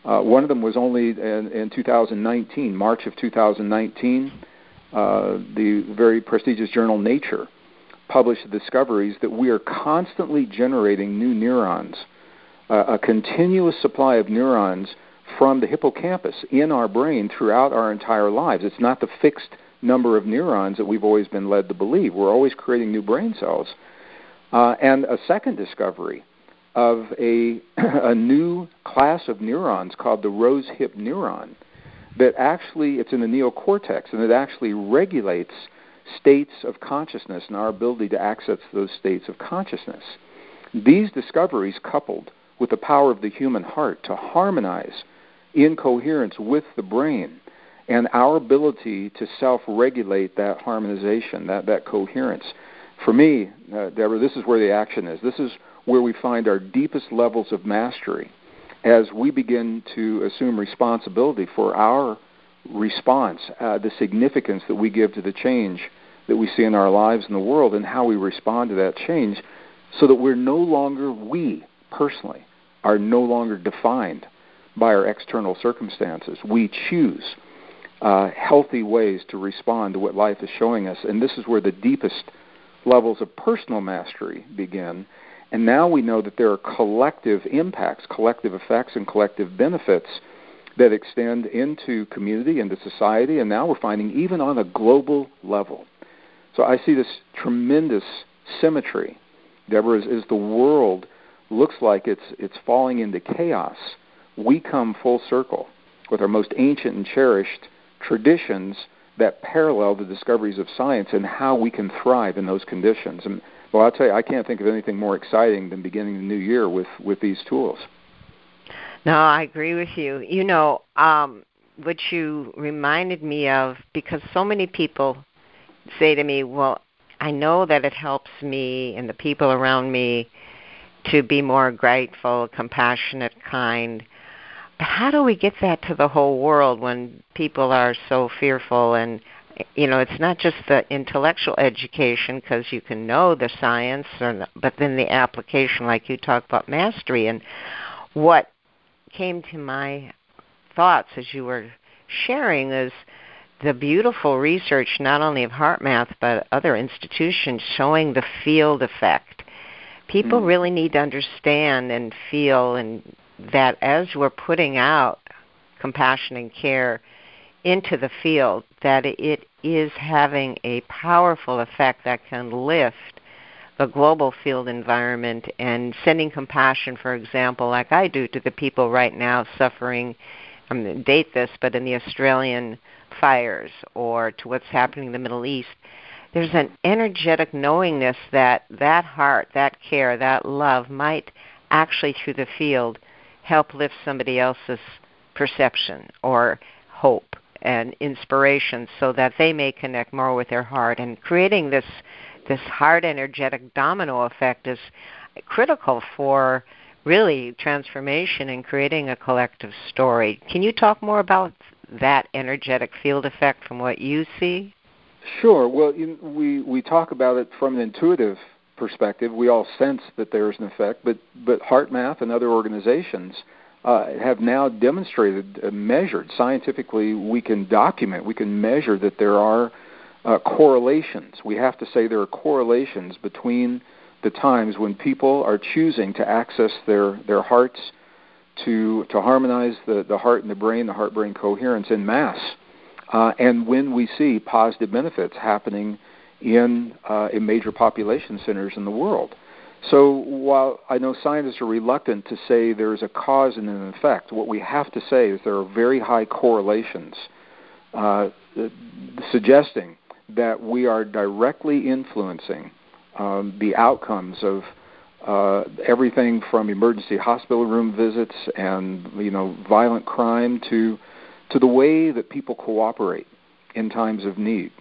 Uh, 0.04 0.21
one 0.21 0.42
of 0.42 0.49
them 0.49 0.62
was 0.62 0.76
only 0.76 1.11
in, 1.11 1.50
in 1.52 1.71
2019, 1.71 2.75
March 2.75 3.06
of 3.06 3.14
2019. 3.16 4.32
Uh, 4.92 5.38
the 5.54 5.87
very 5.97 6.21
prestigious 6.21 6.71
journal 6.71 6.99
Nature 6.99 7.49
published 8.09 8.42
the 8.44 8.59
discoveries 8.59 9.16
that 9.23 9.30
we 9.30 9.49
are 9.49 9.59
constantly 9.59 10.44
generating 10.44 11.18
new 11.18 11.32
neurons, 11.32 11.97
uh, 12.68 12.85
a 12.88 12.99
continuous 12.99 13.80
supply 13.80 14.16
of 14.16 14.28
neurons 14.28 14.88
from 15.38 15.61
the 15.61 15.66
hippocampus 15.66 16.35
in 16.50 16.71
our 16.71 16.88
brain 16.88 17.30
throughout 17.30 17.73
our 17.73 17.90
entire 17.90 18.30
lives. 18.30 18.64
It's 18.64 18.80
not 18.80 19.00
the 19.00 19.09
fixed 19.23 19.50
number 19.80 20.16
of 20.16 20.26
neurons 20.26 20.76
that 20.76 20.85
we've 20.85 21.04
always 21.04 21.28
been 21.28 21.49
led 21.49 21.68
to 21.68 21.75
believe. 21.75 22.12
We're 22.12 22.30
always 22.30 22.54
creating 22.54 22.92
new 22.92 23.02
brain 23.02 23.35
cells. 23.38 23.68
Uh, 24.52 24.75
and 24.82 25.04
a 25.04 25.16
second 25.26 25.56
discovery 25.56 26.25
of 26.74 27.06
a, 27.18 27.60
a 27.76 28.14
new 28.14 28.68
class 28.84 29.22
of 29.28 29.40
neurons 29.40 29.94
called 29.96 30.22
the 30.22 30.28
rose 30.28 30.66
hip 30.76 30.94
neuron 30.96 31.54
that 32.18 32.34
actually 32.36 32.96
it's 32.96 33.12
in 33.12 33.20
the 33.20 33.26
neocortex 33.26 34.12
and 34.12 34.22
it 34.22 34.30
actually 34.30 34.72
regulates 34.72 35.52
states 36.20 36.52
of 36.64 36.80
consciousness 36.80 37.44
and 37.48 37.56
our 37.56 37.68
ability 37.68 38.08
to 38.08 38.20
access 38.20 38.58
those 38.72 38.90
states 38.98 39.28
of 39.28 39.38
consciousness. 39.38 40.02
These 40.74 41.10
discoveries 41.12 41.76
coupled 41.82 42.30
with 42.58 42.70
the 42.70 42.76
power 42.76 43.10
of 43.10 43.22
the 43.22 43.30
human 43.30 43.62
heart 43.62 44.02
to 44.04 44.16
harmonize 44.16 45.04
in 45.54 45.76
coherence 45.76 46.34
with 46.38 46.64
the 46.76 46.82
brain 46.82 47.40
and 47.88 48.08
our 48.12 48.36
ability 48.36 49.10
to 49.10 49.26
self-regulate 49.40 50.36
that 50.36 50.58
harmonization, 50.58 51.46
that, 51.46 51.66
that 51.66 51.84
coherence. 51.84 52.44
For 53.04 53.12
me, 53.12 53.50
uh, 53.74 53.90
Deborah, 53.90 54.18
this 54.18 54.32
is 54.32 54.44
where 54.44 54.60
the 54.60 54.72
action 54.72 55.06
is. 55.06 55.20
This 55.22 55.38
is 55.38 55.50
where 55.84 56.02
we 56.02 56.14
find 56.20 56.48
our 56.48 56.58
deepest 56.58 57.06
levels 57.10 57.48
of 57.50 57.64
mastery 57.64 58.30
as 58.84 59.06
we 59.14 59.30
begin 59.30 59.82
to 59.94 60.22
assume 60.24 60.58
responsibility 60.58 61.46
for 61.54 61.74
our 61.76 62.18
response, 62.70 63.40
uh, 63.60 63.78
the 63.78 63.90
significance 63.98 64.62
that 64.68 64.74
we 64.74 64.90
give 64.90 65.12
to 65.14 65.22
the 65.22 65.32
change 65.32 65.80
that 66.28 66.36
we 66.36 66.48
see 66.56 66.64
in 66.64 66.74
our 66.74 66.90
lives 66.90 67.24
and 67.26 67.34
the 67.34 67.40
world, 67.40 67.74
and 67.74 67.84
how 67.84 68.04
we 68.04 68.16
respond 68.16 68.70
to 68.70 68.76
that 68.76 68.96
change, 68.96 69.42
so 69.98 70.06
that 70.06 70.14
we're 70.14 70.36
no 70.36 70.56
longer, 70.56 71.12
we 71.12 71.64
personally, 71.90 72.44
are 72.84 72.98
no 72.98 73.20
longer 73.20 73.58
defined 73.58 74.26
by 74.76 74.86
our 74.86 75.06
external 75.06 75.56
circumstances. 75.60 76.38
We 76.48 76.70
choose 76.88 77.24
uh, 78.00 78.30
healthy 78.30 78.82
ways 78.82 79.20
to 79.28 79.36
respond 79.36 79.94
to 79.94 80.00
what 80.00 80.14
life 80.14 80.38
is 80.42 80.50
showing 80.58 80.88
us, 80.88 80.98
and 81.04 81.20
this 81.20 81.32
is 81.36 81.46
where 81.46 81.60
the 81.60 81.72
deepest 81.72 82.24
levels 82.84 83.20
of 83.20 83.34
personal 83.36 83.80
mastery 83.80 84.44
begin. 84.56 85.06
And 85.52 85.66
now 85.66 85.87
we 85.87 86.00
know 86.00 86.23
that 86.23 86.38
there 86.38 86.50
are 86.50 86.56
collective 86.56 87.42
impacts, 87.44 88.06
collective 88.11 88.54
effects, 88.54 88.92
and 88.97 89.06
collective 89.06 89.56
benefits 89.56 90.09
that 90.78 90.92
extend 90.92 91.44
into 91.47 92.06
community, 92.06 92.59
into 92.59 92.78
society, 92.82 93.38
and 93.38 93.50
now 93.50 93.66
we're 93.66 93.78
finding 93.78 94.11
even 94.18 94.40
on 94.40 94.56
a 94.56 94.64
global 94.64 95.28
level. 95.44 95.85
So 96.56 96.64
I 96.64 96.78
see 96.78 96.94
this 96.94 97.18
tremendous 97.35 98.02
symmetry, 98.62 99.18
Deborah, 99.68 100.00
as, 100.00 100.06
as 100.06 100.25
the 100.30 100.35
world 100.35 101.06
looks 101.50 101.75
like 101.82 102.09
it's 102.09 102.23
it's 102.38 102.56
falling 102.64 103.00
into 103.00 103.21
chaos. 103.21 103.76
We 104.37 104.59
come 104.59 104.97
full 105.02 105.21
circle 105.28 105.68
with 106.11 106.23
our 106.23 106.28
most 106.28 106.54
ancient 106.56 106.97
and 106.97 107.06
cherished 107.06 107.68
traditions 108.00 108.76
that 109.18 109.42
parallel 109.42 109.94
the 109.97 110.04
discoveries 110.04 110.59
of 110.59 110.66
science 110.75 111.11
and 111.12 111.26
how 111.26 111.54
we 111.54 111.71
can 111.71 111.92
thrive 112.02 112.38
in 112.38 112.47
those 112.47 112.64
conditions. 112.64 113.23
And 113.26 113.42
well, 113.72 113.84
I'll 113.84 113.92
tell 113.92 114.06
you, 114.06 114.12
I 114.12 114.22
can't 114.22 114.46
think 114.46 114.60
of 114.60 114.66
anything 114.66 114.96
more 114.96 115.16
exciting 115.16 115.70
than 115.70 115.82
beginning 115.82 116.16
the 116.16 116.22
new 116.22 116.36
year 116.36 116.68
with 116.68 116.88
with 117.02 117.20
these 117.20 117.38
tools. 117.48 117.78
No, 119.04 119.14
I 119.14 119.42
agree 119.42 119.74
with 119.74 119.96
you. 119.96 120.18
You 120.18 120.44
know, 120.44 120.82
um, 120.96 121.44
what 121.82 121.96
you 122.10 122.52
reminded 122.56 123.22
me 123.22 123.48
of, 123.48 123.76
because 123.92 124.20
so 124.32 124.44
many 124.44 124.66
people 124.66 125.24
say 125.98 126.14
to 126.14 126.22
me, 126.22 126.44
well, 126.44 126.82
I 127.20 127.30
know 127.30 127.66
that 127.66 127.84
it 127.84 127.92
helps 127.92 128.30
me 128.42 128.94
and 128.96 129.08
the 129.08 129.14
people 129.14 129.50
around 129.50 129.90
me 129.90 130.28
to 131.10 131.22
be 131.22 131.42
more 131.42 131.72
grateful, 131.72 132.48
compassionate, 132.54 133.34
kind. 133.48 134.04
But 134.78 134.86
how 134.86 135.10
do 135.10 135.22
we 135.22 135.34
get 135.34 135.54
that 135.60 135.82
to 135.82 135.94
the 135.94 136.08
whole 136.08 136.38
world 136.40 136.80
when 136.80 137.22
people 137.34 137.72
are 137.72 137.94
so 138.08 138.28
fearful 138.40 138.94
and 138.94 139.20
you 139.75 139.87
know 139.87 139.99
it's 140.00 140.21
not 140.21 140.38
just 140.38 140.56
the 140.68 140.85
intellectual 140.92 141.54
education 141.59 142.37
because 142.40 142.66
you 142.71 142.80
can 142.80 143.06
know 143.06 143.35
the 143.35 143.50
science 143.61 144.06
or, 144.21 144.47
but 144.56 144.75
then 144.78 144.97
the 144.97 145.11
application 145.11 145.87
like 145.87 146.09
you 146.09 146.16
talk 146.16 146.44
about 146.44 146.68
mastery 146.68 147.26
and 147.26 147.42
what 148.14 148.50
came 149.12 149.42
to 149.42 149.59
my 149.59 150.12
thoughts 150.75 151.09
as 151.16 151.26
you 151.32 151.44
were 151.44 151.71
sharing 152.26 152.71
is 152.71 152.92
the 153.62 153.75
beautiful 153.75 154.38
research 154.38 154.97
not 154.99 155.21
only 155.21 155.44
of 155.44 155.50
HeartMath 155.50 156.14
but 156.21 156.47
other 156.50 156.76
institutions 156.76 157.62
showing 157.76 158.12
the 158.12 158.25
field 158.44 158.82
effect. 158.82 159.42
People 160.09 160.40
mm. 160.40 160.47
really 160.47 160.71
need 160.71 160.92
to 160.92 160.99
understand 160.99 161.92
and 161.92 162.14
feel 162.30 162.75
and 162.76 163.02
that 163.52 163.78
as 163.80 164.09
we're 164.14 164.30
putting 164.30 164.76
out 164.76 165.21
compassion 165.80 166.37
and 166.37 166.52
care 166.52 167.00
into 167.64 167.97
the 167.97 168.11
field, 168.23 168.64
that 168.83 169.07
it 169.07 169.47
is 169.62 169.92
having 169.92 170.59
a 170.64 170.81
powerful 170.83 171.61
effect 171.61 172.04
that 172.04 172.21
can 172.28 172.50
lift 172.50 173.21
the 173.78 173.87
global 173.87 174.35
field 174.45 174.69
environment 174.69 175.47
and 175.59 175.95
sending 176.04 176.31
compassion, 176.31 176.97
for 176.97 177.14
example, 177.14 177.69
like 177.69 177.90
I 177.90 178.09
do 178.09 178.28
to 178.28 178.40
the 178.40 178.50
people 178.50 178.90
right 178.90 179.14
now 179.14 179.47
suffering, 179.57 180.14
I'm 180.71 180.85
going 180.85 180.99
to 180.99 181.02
date 181.02 181.35
this, 181.35 181.50
but 181.61 181.75
in 181.75 181.85
the 181.85 181.95
Australian 181.95 182.78
fires 183.21 183.71
or 183.95 184.31
to 184.33 184.49
what's 184.49 184.66
happening 184.66 185.07
in 185.07 185.12
the 185.12 185.19
Middle 185.19 185.47
East, 185.47 185.69
there's 186.35 186.54
an 186.54 186.71
energetic 186.85 187.52
knowingness 187.52 188.16
that 188.31 188.64
that 188.71 189.04
heart, 189.04 189.49
that 189.54 189.76
care, 189.83 190.16
that 190.16 190.47
love 190.47 190.88
might 190.88 191.31
actually 191.71 192.14
through 192.25 192.35
the 192.35 192.47
field 192.57 192.99
help 193.42 193.75
lift 193.75 193.95
somebody 194.04 194.38
else's 194.38 194.78
perception 195.35 196.09
or 196.23 196.59
hope 196.88 197.37
and 197.62 197.95
inspiration 198.00 198.88
so 199.00 199.12
that 199.12 199.33
they 199.38 199.52
may 199.52 199.73
connect 199.73 200.12
more 200.12 200.35
with 200.35 200.49
their 200.49 200.62
heart 200.62 200.99
and 200.99 201.21
creating 201.21 201.71
this 201.71 201.85
this 202.49 202.61
heart 202.61 203.04
energetic 203.04 203.73
domino 203.75 204.23
effect 204.23 204.66
is 204.66 204.78
critical 205.47 206.02
for 206.16 206.64
really 207.04 207.52
transformation 207.59 208.49
and 208.49 208.64
creating 208.64 209.09
a 209.09 209.16
collective 209.16 209.73
story. 209.88 210.40
Can 210.50 210.62
you 210.62 210.73
talk 210.73 211.02
more 211.02 211.21
about 211.21 211.52
that 212.00 212.28
energetic 212.35 212.90
field 213.02 213.26
effect 213.26 213.64
from 213.64 213.78
what 213.78 213.99
you 213.99 214.26
see? 214.38 214.75
Sure. 215.40 215.69
Well, 215.69 215.92
we 215.92 216.62
we 216.62 216.83
talk 216.83 217.12
about 217.12 217.37
it 217.37 217.49
from 217.59 217.76
an 217.76 217.81
intuitive 217.81 218.37
perspective. 218.76 219.33
We 219.33 219.49
all 219.49 219.66
sense 219.78 220.02
that 220.16 220.33
there 220.33 220.50
is 220.50 220.59
an 220.59 220.66
effect, 220.66 221.04
but 221.04 221.16
but 221.47 221.61
HeartMath 221.61 222.23
and 222.23 222.33
other 222.33 222.49
organizations 222.49 223.35
uh, 223.84 224.06
have 224.22 224.40
now 224.40 224.68
demonstrated, 224.68 225.60
uh, 225.62 225.70
measured 225.70 226.30
scientifically. 226.36 227.14
We 227.14 227.40
can 227.40 227.68
document, 227.68 228.24
we 228.24 228.34
can 228.34 228.60
measure 228.60 228.98
that 228.98 229.18
there 229.18 229.38
are 229.38 229.72
uh, 230.24 230.38
correlations. 230.38 231.34
We 231.44 231.56
have 231.56 231.76
to 231.78 231.86
say 231.92 232.06
there 232.06 232.20
are 232.20 232.26
correlations 232.26 233.16
between 233.20 233.82
the 234.22 234.30
times 234.30 234.78
when 234.78 234.94
people 234.94 235.42
are 235.44 235.58
choosing 235.74 236.14
to 236.14 236.28
access 236.28 236.70
their, 236.86 237.20
their 237.26 237.42
hearts 237.42 237.80
to, 238.64 239.04
to 239.10 239.20
harmonize 239.20 239.74
the, 239.86 240.04
the 240.08 240.18
heart 240.18 240.42
and 240.42 240.50
the 240.50 240.54
brain, 240.54 240.86
the 240.86 240.92
heart 240.92 241.12
brain 241.14 241.34
coherence 241.34 241.88
in 241.90 242.06
mass, 242.06 242.38
uh, 243.12 243.32
and 243.38 243.66
when 243.66 243.92
we 243.92 244.08
see 244.16 244.38
positive 244.38 244.92
benefits 244.92 245.34
happening 245.36 245.98
in, 246.40 246.94
uh, 247.08 247.28
in 247.32 247.44
major 247.44 247.72
population 247.72 248.40
centers 248.44 248.74
in 248.76 248.84
the 248.84 248.90
world. 248.90 249.34
So 249.90 250.10
while 250.26 250.80
I 250.88 250.98
know 250.98 251.14
scientists 251.22 251.60
are 251.60 251.66
reluctant 251.66 252.26
to 252.28 252.36
say 252.48 252.72
there's 252.72 253.02
a 253.02 253.08
cause 253.08 253.56
and 253.56 253.68
an 253.68 253.92
effect, 253.94 254.32
what 254.32 254.46
we 254.48 254.60
have 254.60 254.90
to 254.92 255.00
say 255.10 255.30
is 255.30 255.40
there 255.44 255.56
are 255.56 255.68
very 255.74 255.98
high 255.98 256.24
correlations 256.24 257.14
uh, 257.92 258.28
suggesting 259.30 259.96
that 260.28 260.62
we 260.62 260.86
are 260.86 261.04
directly 261.04 261.88
influencing 261.88 262.70
um, 263.18 263.56
the 263.60 263.74
outcomes 263.76 264.36
of 264.42 264.62
uh, 265.26 265.64
everything 265.86 266.42
from 266.50 266.70
emergency 266.70 267.16
hospital 267.16 267.66
room 267.66 267.94
visits 267.94 268.34
and 268.56 269.08
you 269.16 269.30
know 269.30 269.56
violent 269.68 270.04
crime 270.06 270.60
to 270.68 270.98
to 271.50 271.58
the 271.58 271.66
way 271.66 272.10
that 272.10 272.30
people 272.30 272.54
cooperate 272.54 273.26
in 273.74 273.90
times 273.90 274.24
of 274.24 274.38
need. 274.38 274.72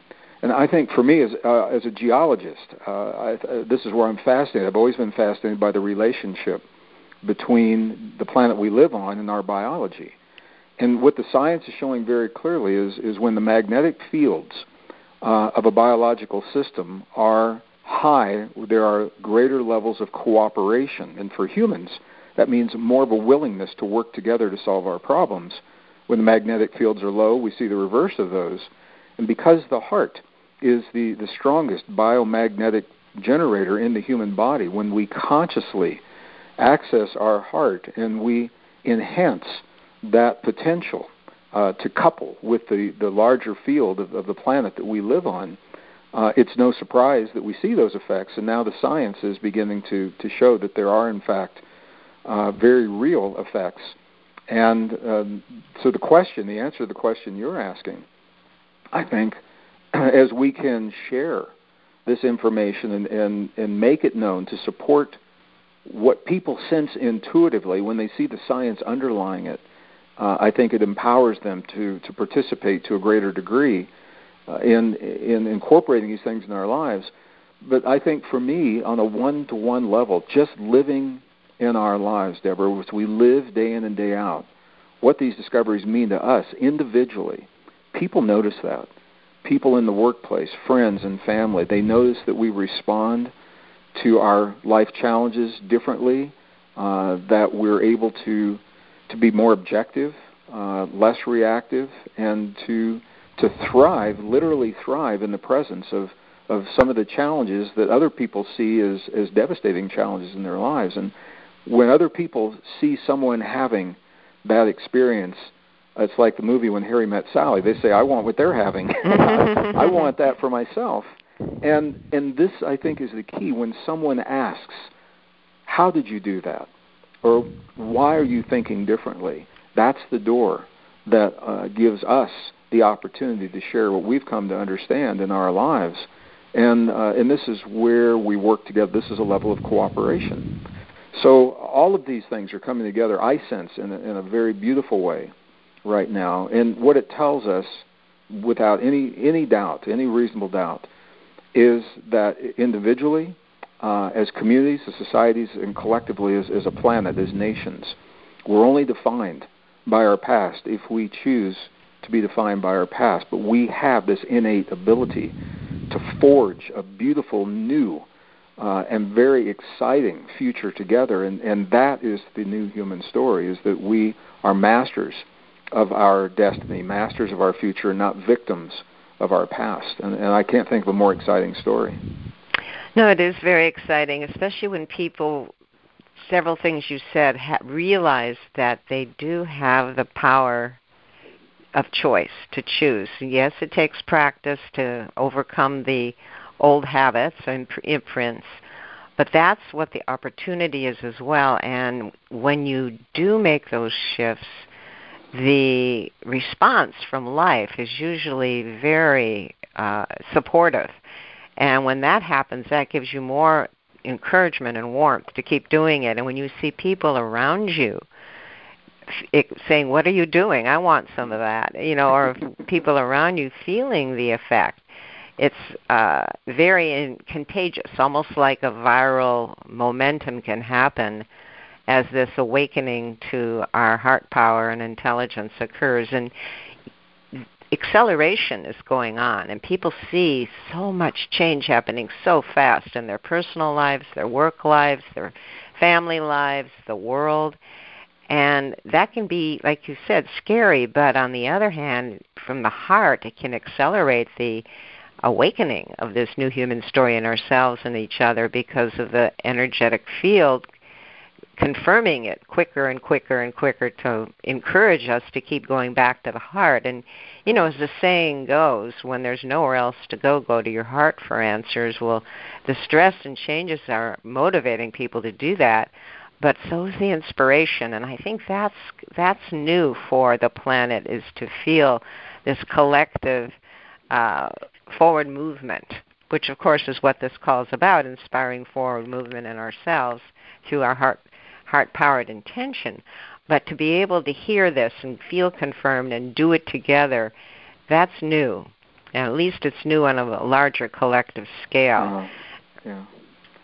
And 0.41 0.51
I 0.51 0.65
think 0.67 0.89
for 0.91 1.03
me 1.03 1.21
as 1.21 1.31
uh, 1.45 1.65
as 1.67 1.85
a 1.85 1.91
geologist, 1.91 2.73
uh, 2.87 2.91
I, 2.91 3.33
uh, 3.33 3.63
this 3.69 3.85
is 3.85 3.93
where 3.93 4.07
I'm 4.07 4.17
fascinated. 4.17 4.65
I've 4.67 4.75
always 4.75 4.95
been 4.95 5.11
fascinated 5.11 5.59
by 5.59 5.71
the 5.71 5.79
relationship 5.79 6.63
between 7.27 8.13
the 8.17 8.25
planet 8.25 8.57
we 8.57 8.71
live 8.71 8.95
on 8.95 9.19
and 9.19 9.29
our 9.29 9.43
biology. 9.43 10.11
And 10.79 11.01
what 11.01 11.15
the 11.15 11.23
science 11.31 11.63
is 11.67 11.75
showing 11.79 12.05
very 12.05 12.27
clearly 12.27 12.73
is 12.73 12.97
is 12.97 13.19
when 13.19 13.35
the 13.35 13.41
magnetic 13.41 13.97
fields 14.09 14.65
uh, 15.21 15.51
of 15.55 15.65
a 15.65 15.71
biological 15.71 16.43
system 16.51 17.03
are 17.15 17.61
high, 17.83 18.47
there 18.67 18.83
are 18.83 19.11
greater 19.21 19.61
levels 19.61 20.01
of 20.01 20.11
cooperation. 20.11 21.15
And 21.19 21.31
for 21.33 21.45
humans, 21.45 21.89
that 22.37 22.49
means 22.49 22.71
more 22.75 23.03
of 23.03 23.11
a 23.11 23.15
willingness 23.15 23.71
to 23.77 23.85
work 23.85 24.13
together 24.13 24.49
to 24.49 24.57
solve 24.63 24.87
our 24.87 24.97
problems. 24.97 25.53
When 26.07 26.17
the 26.17 26.23
magnetic 26.23 26.75
fields 26.77 27.03
are 27.03 27.11
low, 27.11 27.35
we 27.35 27.51
see 27.51 27.67
the 27.67 27.75
reverse 27.75 28.13
of 28.17 28.31
those. 28.31 28.59
And 29.17 29.27
because 29.27 29.61
the 29.69 29.79
heart 29.79 30.19
is 30.61 30.83
the, 30.93 31.13
the 31.15 31.27
strongest 31.37 31.83
biomagnetic 31.91 32.85
generator 33.21 33.79
in 33.79 33.93
the 33.93 34.01
human 34.01 34.35
body, 34.35 34.67
when 34.67 34.93
we 34.93 35.07
consciously 35.07 35.99
access 36.57 37.09
our 37.19 37.41
heart 37.41 37.91
and 37.95 38.21
we 38.21 38.49
enhance 38.85 39.45
that 40.03 40.41
potential, 40.43 41.07
uh, 41.53 41.73
to 41.73 41.89
couple 41.89 42.37
with 42.41 42.61
the, 42.69 42.93
the 42.99 43.09
larger 43.09 43.55
field 43.65 43.99
of, 43.99 44.13
of 44.13 44.25
the 44.25 44.33
planet 44.33 44.75
that 44.75 44.85
we 44.85 45.01
live 45.01 45.27
on, 45.27 45.57
uh, 46.13 46.31
it's 46.35 46.57
no 46.57 46.71
surprise 46.71 47.27
that 47.33 47.43
we 47.43 47.55
see 47.61 47.73
those 47.73 47.95
effects. 47.95 48.33
And 48.37 48.45
now 48.45 48.63
the 48.63 48.73
science 48.81 49.17
is 49.23 49.37
beginning 49.37 49.83
to, 49.89 50.11
to 50.19 50.29
show 50.29 50.57
that 50.57 50.75
there 50.75 50.89
are, 50.89 51.09
in 51.09 51.21
fact, 51.21 51.59
uh, 52.25 52.51
very 52.51 52.87
real 52.87 53.35
effects. 53.37 53.81
And 54.47 54.93
um, 55.05 55.43
so 55.83 55.91
the 55.91 55.99
question, 55.99 56.47
the 56.47 56.59
answer 56.59 56.79
to 56.79 56.85
the 56.85 56.93
question 56.93 57.35
you're 57.35 57.59
asking, 57.59 58.03
I 58.91 59.03
think, 59.03 59.35
as 60.13 60.31
we 60.31 60.51
can 60.51 60.93
share 61.09 61.45
this 62.05 62.23
information 62.23 62.91
and, 62.91 63.07
and, 63.07 63.49
and 63.57 63.79
make 63.79 64.03
it 64.03 64.15
known 64.15 64.45
to 64.47 64.57
support 64.65 65.15
what 65.91 66.25
people 66.25 66.59
sense 66.69 66.91
intuitively 66.99 67.81
when 67.81 67.97
they 67.97 68.09
see 68.17 68.27
the 68.27 68.39
science 68.47 68.81
underlying 68.85 69.47
it, 69.47 69.59
uh, 70.17 70.37
I 70.39 70.51
think 70.51 70.73
it 70.73 70.81
empowers 70.81 71.37
them 71.43 71.63
to 71.73 71.99
to 71.99 72.13
participate 72.13 72.85
to 72.85 72.95
a 72.95 72.99
greater 72.99 73.31
degree 73.31 73.89
uh, 74.47 74.57
in 74.57 74.95
in 74.95 75.47
incorporating 75.47 76.09
these 76.09 76.21
things 76.23 76.43
in 76.43 76.49
their 76.49 76.67
lives. 76.67 77.05
But 77.67 77.85
I 77.87 77.99
think 77.99 78.23
for 78.29 78.39
me, 78.39 78.81
on 78.81 78.99
a 78.99 79.05
one-to-one 79.05 79.91
level, 79.91 80.23
just 80.33 80.51
living 80.59 81.21
in 81.59 81.75
our 81.75 81.97
lives, 81.97 82.39
Deborah, 82.41 82.75
as 82.79 82.91
we 82.91 83.05
live 83.05 83.53
day 83.53 83.73
in 83.73 83.83
and 83.83 83.95
day 83.95 84.15
out, 84.15 84.45
what 84.99 85.19
these 85.19 85.35
discoveries 85.35 85.85
mean 85.85 86.09
to 86.09 86.23
us 86.23 86.45
individually, 86.59 87.47
people 87.93 88.23
notice 88.23 88.55
that. 88.63 88.87
People 89.51 89.75
in 89.75 89.85
the 89.85 89.91
workplace, 89.91 90.47
friends 90.65 91.01
and 91.03 91.19
family, 91.23 91.65
they 91.65 91.81
notice 91.81 92.17
that 92.25 92.33
we 92.33 92.49
respond 92.49 93.29
to 94.01 94.17
our 94.17 94.55
life 94.63 94.87
challenges 95.01 95.53
differently, 95.67 96.33
uh, 96.77 97.17
that 97.29 97.53
we're 97.53 97.81
able 97.83 98.13
to 98.23 98.57
to 99.09 99.17
be 99.17 99.29
more 99.29 99.51
objective, 99.51 100.13
uh, 100.53 100.85
less 100.93 101.17
reactive, 101.27 101.89
and 102.15 102.55
to 102.65 103.01
to 103.39 103.49
thrive, 103.69 104.19
literally 104.19 104.73
thrive 104.85 105.21
in 105.21 105.33
the 105.33 105.37
presence 105.37 105.87
of 105.91 106.07
of 106.47 106.63
some 106.79 106.87
of 106.87 106.95
the 106.95 107.03
challenges 107.03 107.69
that 107.75 107.89
other 107.89 108.09
people 108.09 108.47
see 108.55 108.79
as 108.79 109.01
as 109.13 109.29
devastating 109.31 109.89
challenges 109.89 110.33
in 110.33 110.43
their 110.43 110.59
lives. 110.59 110.95
And 110.95 111.11
when 111.67 111.89
other 111.89 112.07
people 112.07 112.55
see 112.79 112.97
someone 113.05 113.41
having 113.41 113.97
that 114.45 114.69
experience, 114.69 115.35
it's 115.97 116.13
like 116.17 116.37
the 116.37 116.43
movie 116.43 116.69
when 116.69 116.83
Harry 116.83 117.05
met 117.05 117.25
Sally. 117.33 117.61
They 117.61 117.79
say, 117.81 117.91
"I 117.91 118.01
want 118.01 118.25
what 118.25 118.37
they're 118.37 118.53
having. 118.53 118.89
I 119.05 119.85
want 119.85 120.17
that 120.17 120.39
for 120.39 120.49
myself." 120.49 121.03
And 121.63 122.01
and 122.13 122.35
this 122.37 122.51
I 122.65 122.77
think 122.77 123.01
is 123.01 123.11
the 123.13 123.23
key 123.23 123.51
when 123.51 123.73
someone 123.85 124.19
asks, 124.19 124.73
"How 125.65 125.91
did 125.91 126.07
you 126.07 126.19
do 126.19 126.41
that?" 126.41 126.67
or 127.23 127.45
"Why 127.75 128.15
are 128.15 128.23
you 128.23 128.43
thinking 128.49 128.85
differently?" 128.85 129.47
That's 129.75 129.99
the 130.11 130.19
door 130.19 130.65
that 131.07 131.33
uh, 131.41 131.67
gives 131.69 132.03
us 132.03 132.29
the 132.71 132.83
opportunity 132.83 133.49
to 133.49 133.61
share 133.71 133.91
what 133.91 134.03
we've 134.03 134.25
come 134.25 134.47
to 134.49 134.57
understand 134.57 135.19
in 135.19 135.31
our 135.31 135.51
lives. 135.51 135.97
And 136.53 136.89
uh, 136.89 137.13
and 137.17 137.29
this 137.29 137.47
is 137.47 137.59
where 137.67 138.17
we 138.17 138.37
work 138.37 138.65
together. 138.65 138.91
This 138.91 139.09
is 139.11 139.19
a 139.19 139.23
level 139.23 139.51
of 139.51 139.61
cooperation. 139.63 140.65
So 141.21 141.51
all 141.51 141.95
of 141.95 142.05
these 142.05 142.23
things 142.29 142.53
are 142.53 142.59
coming 142.59 142.85
together. 142.85 143.21
I 143.21 143.37
sense 143.49 143.71
in 143.75 143.91
a, 143.91 143.99
in 143.99 144.15
a 144.15 144.21
very 144.21 144.53
beautiful 144.53 145.01
way 145.01 145.31
right 145.83 146.09
now. 146.09 146.47
And 146.47 146.79
what 146.79 146.97
it 146.97 147.09
tells 147.09 147.45
us, 147.45 147.65
without 148.43 148.81
any 148.83 149.13
any 149.17 149.45
doubt, 149.45 149.87
any 149.87 150.05
reasonable 150.05 150.49
doubt, 150.49 150.87
is 151.53 151.83
that 152.11 152.37
individually, 152.57 153.35
uh, 153.81 154.07
as 154.15 154.29
communities, 154.31 154.79
as 154.87 154.93
societies, 154.95 155.49
and 155.53 155.75
collectively 155.75 156.35
as, 156.35 156.45
as 156.49 156.65
a 156.65 156.71
planet, 156.71 157.17
as 157.17 157.33
nations, 157.33 157.85
we're 158.47 158.65
only 158.65 158.85
defined 158.85 159.45
by 159.87 160.05
our 160.05 160.17
past 160.17 160.61
if 160.65 160.81
we 160.89 161.09
choose 161.23 161.55
to 162.03 162.11
be 162.11 162.21
defined 162.21 162.61
by 162.61 162.69
our 162.69 162.85
past. 162.85 163.25
But 163.29 163.37
we 163.37 163.67
have 163.67 164.05
this 164.05 164.19
innate 164.29 164.71
ability 164.71 165.33
to 165.91 166.17
forge 166.19 166.71
a 166.75 166.83
beautiful 166.83 167.45
new 167.45 168.01
uh, 168.57 168.83
and 168.89 169.13
very 169.13 169.49
exciting 169.49 170.27
future 170.37 170.71
together. 170.71 171.25
And, 171.25 171.41
and 171.41 171.69
that 171.71 172.03
is 172.03 172.19
the 172.35 172.45
new 172.45 172.69
human 172.69 173.03
story: 173.09 173.47
is 173.47 173.57
that 173.65 173.81
we 173.81 174.15
are 174.43 174.53
masters 174.53 175.15
of 175.71 175.91
our 175.91 176.29
destiny, 176.29 176.81
masters 176.81 177.31
of 177.31 177.41
our 177.41 177.53
future, 177.53 177.93
not 177.93 178.15
victims 178.27 178.71
of 179.19 179.31
our 179.31 179.47
past. 179.47 179.99
And, 179.99 180.15
and 180.15 180.25
I 180.27 180.43
can't 180.43 180.67
think 180.67 180.83
of 180.83 180.89
a 180.89 180.93
more 180.93 181.13
exciting 181.13 181.53
story. 181.55 181.97
No, 182.95 183.07
it 183.07 183.19
is 183.19 183.35
very 183.41 183.67
exciting, 183.67 184.23
especially 184.23 184.67
when 184.67 184.85
people, 184.85 185.55
several 186.29 186.57
things 186.57 186.85
you 186.89 186.99
said, 187.13 187.37
ha- 187.37 187.59
realize 187.63 188.35
that 188.55 188.81
they 188.89 189.05
do 189.17 189.43
have 189.45 189.95
the 189.95 190.05
power 190.05 190.77
of 191.73 191.89
choice 191.91 192.29
to 192.51 192.61
choose. 192.79 193.07
Yes, 193.19 193.53
it 193.61 193.71
takes 193.71 194.01
practice 194.01 194.59
to 194.73 195.09
overcome 195.15 195.83
the 195.83 196.13
old 196.59 196.83
habits 196.83 197.37
and 197.47 197.65
imprints, 197.85 198.45
but 199.17 199.29
that's 199.31 199.61
what 199.71 199.91
the 199.93 200.03
opportunity 200.09 200.85
is 200.85 200.97
as 201.01 201.19
well. 201.21 201.59
And 201.63 202.11
when 202.29 202.65
you 202.65 202.97
do 203.13 203.39
make 203.39 203.69
those 203.69 203.93
shifts, 204.15 204.45
the 205.33 206.11
response 206.25 206.93
from 207.09 207.25
life 207.25 207.71
is 207.77 207.89
usually 207.99 208.63
very 208.81 209.55
uh, 209.75 210.05
supportive. 210.33 210.89
And 211.57 211.85
when 211.85 212.01
that 212.01 212.23
happens, 212.23 212.65
that 212.69 212.89
gives 212.89 213.13
you 213.13 213.21
more 213.21 213.69
encouragement 214.03 214.77
and 214.77 214.93
warmth 214.93 215.33
to 215.35 215.41
keep 215.41 215.69
doing 215.69 216.03
it. 216.03 216.17
And 216.17 216.25
when 216.25 216.37
you 216.37 216.49
see 216.59 216.71
people 216.71 217.17
around 217.17 217.69
you 217.69 217.99
it, 219.31 219.51
saying, 219.67 219.89
"What 219.89 220.07
are 220.07 220.11
you 220.11 220.25
doing? 220.25 220.67
I 220.67 220.77
want 220.77 221.07
some 221.15 221.31
of 221.31 221.39
that," 221.39 221.75
you 221.75 221.95
know, 221.95 222.09
or 222.11 222.35
people 222.67 222.97
around 222.97 223.37
you 223.37 223.51
feeling 223.65 224.15
the 224.15 224.31
effect, 224.31 224.81
it's 225.37 225.55
uh, 225.89 226.25
very 226.47 226.93
in, 226.93 227.17
contagious, 227.27 227.91
almost 227.97 228.37
like 228.37 228.63
a 228.63 228.71
viral 228.71 229.55
momentum 229.67 230.41
can 230.41 230.61
happen 230.61 231.25
as 231.87 232.05
this 232.11 232.29
awakening 232.37 233.17
to 233.31 233.65
our 233.73 233.97
heart 233.97 234.29
power 234.29 234.69
and 234.69 234.81
intelligence 234.81 235.51
occurs. 235.59 236.07
And 236.11 236.31
acceleration 237.71 238.65
is 238.65 238.75
going 238.85 239.17
on, 239.17 239.49
and 239.49 239.61
people 239.61 239.93
see 240.11 240.47
so 240.71 240.91
much 240.91 241.29
change 241.31 241.65
happening 241.65 242.09
so 242.23 242.43
fast 242.53 242.95
in 242.95 243.07
their 243.07 243.17
personal 243.17 243.73
lives, 243.73 244.05
their 244.13 244.27
work 244.27 244.65
lives, 244.65 245.03
their 245.15 245.33
family 245.79 246.19
lives, 246.19 246.69
the 246.87 246.95
world. 246.95 247.55
And 248.29 248.75
that 248.85 249.11
can 249.11 249.27
be, 249.27 249.59
like 249.63 249.87
you 249.87 249.97
said, 250.07 250.25
scary, 250.37 250.85
but 250.85 251.15
on 251.15 251.31
the 251.33 251.47
other 251.47 251.69
hand, 251.69 252.21
from 252.45 252.63
the 252.63 252.69
heart, 252.69 253.25
it 253.25 253.35
can 253.35 253.53
accelerate 253.53 254.29
the 254.37 254.63
awakening 255.23 255.93
of 255.99 256.13
this 256.13 256.29
new 256.37 256.49
human 256.49 256.81
story 256.87 257.15
in 257.17 257.25
ourselves 257.25 257.81
and 257.83 257.95
each 257.95 258.21
other 258.21 258.49
because 258.49 258.91
of 258.97 259.11
the 259.11 259.31
energetic 259.43 260.03
field 260.21 260.65
confirming 261.61 262.25
it 262.25 262.41
quicker 262.47 262.89
and 262.89 262.99
quicker 262.99 263.43
and 263.43 263.55
quicker 263.55 263.91
to 263.91 264.27
encourage 264.45 265.07
us 265.07 265.21
to 265.31 265.39
keep 265.39 265.67
going 265.67 265.93
back 265.93 266.23
to 266.23 266.31
the 266.31 266.39
heart. 266.39 266.87
And, 266.87 267.03
you 267.45 267.53
know, 267.53 267.65
as 267.65 267.75
the 267.77 267.89
saying 268.01 268.47
goes, 268.47 268.93
when 269.03 269.21
there's 269.21 269.43
nowhere 269.43 269.75
else 269.75 269.95
to 270.09 270.17
go, 270.17 270.39
go 270.39 270.63
to 270.63 270.71
your 270.71 270.83
heart 270.83 271.19
for 271.27 271.39
answers. 271.39 272.01
Well, 272.01 272.23
the 272.65 272.75
stress 272.83 273.13
and 273.25 273.37
changes 273.37 273.79
are 273.87 274.17
motivating 274.23 274.91
people 274.91 275.21
to 275.21 275.31
do 275.31 275.55
that, 275.57 275.91
but 276.41 276.57
so 276.67 276.85
is 276.85 276.95
the 276.99 277.11
inspiration. 277.11 277.93
And 277.93 278.05
I 278.07 278.17
think 278.17 278.41
that's 278.47 278.73
that's 279.15 279.51
new 279.51 279.95
for 280.09 280.39
the 280.39 280.49
planet 280.49 281.05
is 281.05 281.23
to 281.35 281.47
feel 281.63 282.01
this 282.43 282.57
collective 282.71 283.51
uh, 284.09 284.49
forward 284.97 285.27
movement, 285.27 285.85
which 286.29 286.49
of 286.49 286.57
course 286.57 286.87
is 286.87 287.03
what 287.03 287.19
this 287.19 287.33
call 287.39 287.61
is 287.61 287.69
about, 287.71 288.07
inspiring 288.07 288.65
forward 288.73 289.07
movement 289.07 289.45
in 289.45 289.57
ourselves 289.57 290.23
through 290.67 290.81
our 290.81 290.95
heart 290.95 291.19
heart 291.71 291.93
powered 291.93 292.29
intention. 292.29 293.01
But 293.47 293.65
to 293.67 293.75
be 293.75 293.91
able 293.93 294.21
to 294.23 294.31
hear 294.31 294.69
this 294.69 294.93
and 295.01 295.17
feel 295.29 295.49
confirmed 295.49 296.13
and 296.13 296.35
do 296.35 296.51
it 296.51 296.67
together, 296.67 297.33
that's 297.89 298.21
new. 298.21 298.65
And 299.13 299.25
at 299.27 299.33
least 299.33 299.59
it's 299.63 299.85
new 299.85 300.05
on 300.05 300.19
a 300.19 300.43
larger 300.43 300.87
collective 300.87 301.47
scale. 301.67 302.03
Uh, 302.23 302.27
yeah. 302.85 303.05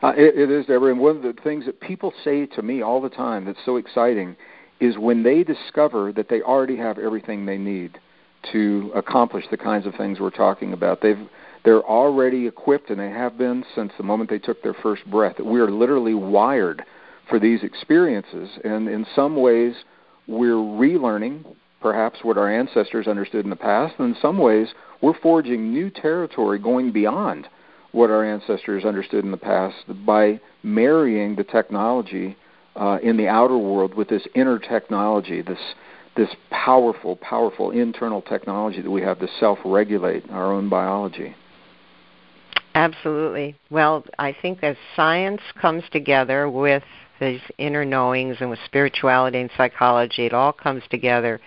Uh, 0.02 0.14
it, 0.16 0.38
it 0.38 0.52
is, 0.52 0.66
Deborah. 0.66 0.92
And 0.92 1.00
one 1.00 1.18
of 1.18 1.24
the 1.24 1.36
things 1.44 1.66
that 1.66 1.80
people 1.80 2.14
say 2.24 2.46
to 2.48 2.62
me 2.62 2.82
all 2.82 3.02
the 3.02 3.10
time 3.10 3.46
that's 3.46 3.60
so 3.66 3.78
exciting 3.78 4.36
is 4.80 4.98
when 4.98 5.24
they 5.24 5.44
discover 5.44 6.12
that 6.14 6.30
they 6.30 6.42
already 6.42 6.78
have 6.78 7.00
everything 7.00 7.46
they 7.46 7.58
need 7.58 8.00
to 8.52 8.92
accomplish 8.96 9.46
the 9.50 9.58
kinds 9.58 9.86
of 9.86 9.96
things 9.96 10.20
we're 10.20 10.30
talking 10.30 10.74
about. 10.74 11.02
They've 11.02 11.28
they're 11.64 11.84
already 11.84 12.48
equipped, 12.48 12.92
and 12.92 13.00
they 13.00 13.10
have 13.10 13.38
been 13.38 13.66
since 13.76 13.92
the 13.98 14.04
moment 14.04 14.30
they 14.30 14.40
took 14.40 14.62
their 14.64 14.76
first 14.76 15.06
breath. 15.10 15.38
We 15.40 15.60
are 15.60 15.70
literally 15.70 16.14
wired 16.14 16.86
for 17.30 17.40
these 17.40 17.64
experiences. 17.64 18.50
And 18.64 18.88
in 18.88 19.06
some 19.16 19.36
ways, 19.36 19.76
we're 20.28 20.54
relearning 20.54 21.44
perhaps 21.82 22.20
what 22.24 22.38
our 22.38 22.52
ancestors 22.52 23.08
understood 23.08 23.44
in 23.44 23.50
the 23.50 23.56
past, 23.56 23.96
and 24.00 24.16
in 24.16 24.22
some 24.22 24.38
ways, 24.38 24.68
we're 25.02 25.18
forging 25.20 25.72
new 25.72 25.90
territory 25.90 26.60
going 26.60 26.92
beyond 26.92 27.48
what 27.92 28.10
our 28.10 28.26
ancestors 28.26 28.84
understood 28.84 29.24
in 29.24 29.32
the 29.32 29.38
past 29.38 29.76
by 30.06 30.40
marrying 30.64 31.36
the 31.36 31.44
technology 31.44 32.36
uh, 32.76 32.98
in 33.02 33.18
the 33.18 33.28
outer 33.28 33.58
world 33.58 33.94
with 33.94 34.10
this 34.10 34.24
inner 34.36 34.60
technology, 34.60 35.42
this 35.42 35.60
this 36.16 36.30
powerful, 36.50 37.16
powerful 37.16 37.70
internal 37.70 38.24
technology 38.24 38.82
that 38.82 38.90
we 38.90 39.04
have 39.04 39.20
to 39.20 39.28
self-regulate 39.40 40.28
our 40.32 40.52
own 40.52 40.68
biology. 40.68 41.36
Absolutely. 42.74 43.56
Well, 43.70 44.04
I 44.18 44.36
think 44.42 44.64
as 44.64 44.76
science 44.96 45.42
comes 45.62 45.84
together 45.92 46.50
with 46.50 46.84
these 47.20 47.42
inner 47.58 47.86
knowings 47.86 48.38
and 48.40 48.50
with 48.50 48.60
spirituality 48.66 49.40
and 49.40 49.50
psychology, 49.58 50.26
it 50.26 50.34
all 50.34 50.54
comes 50.54 50.84
together. 50.90 51.40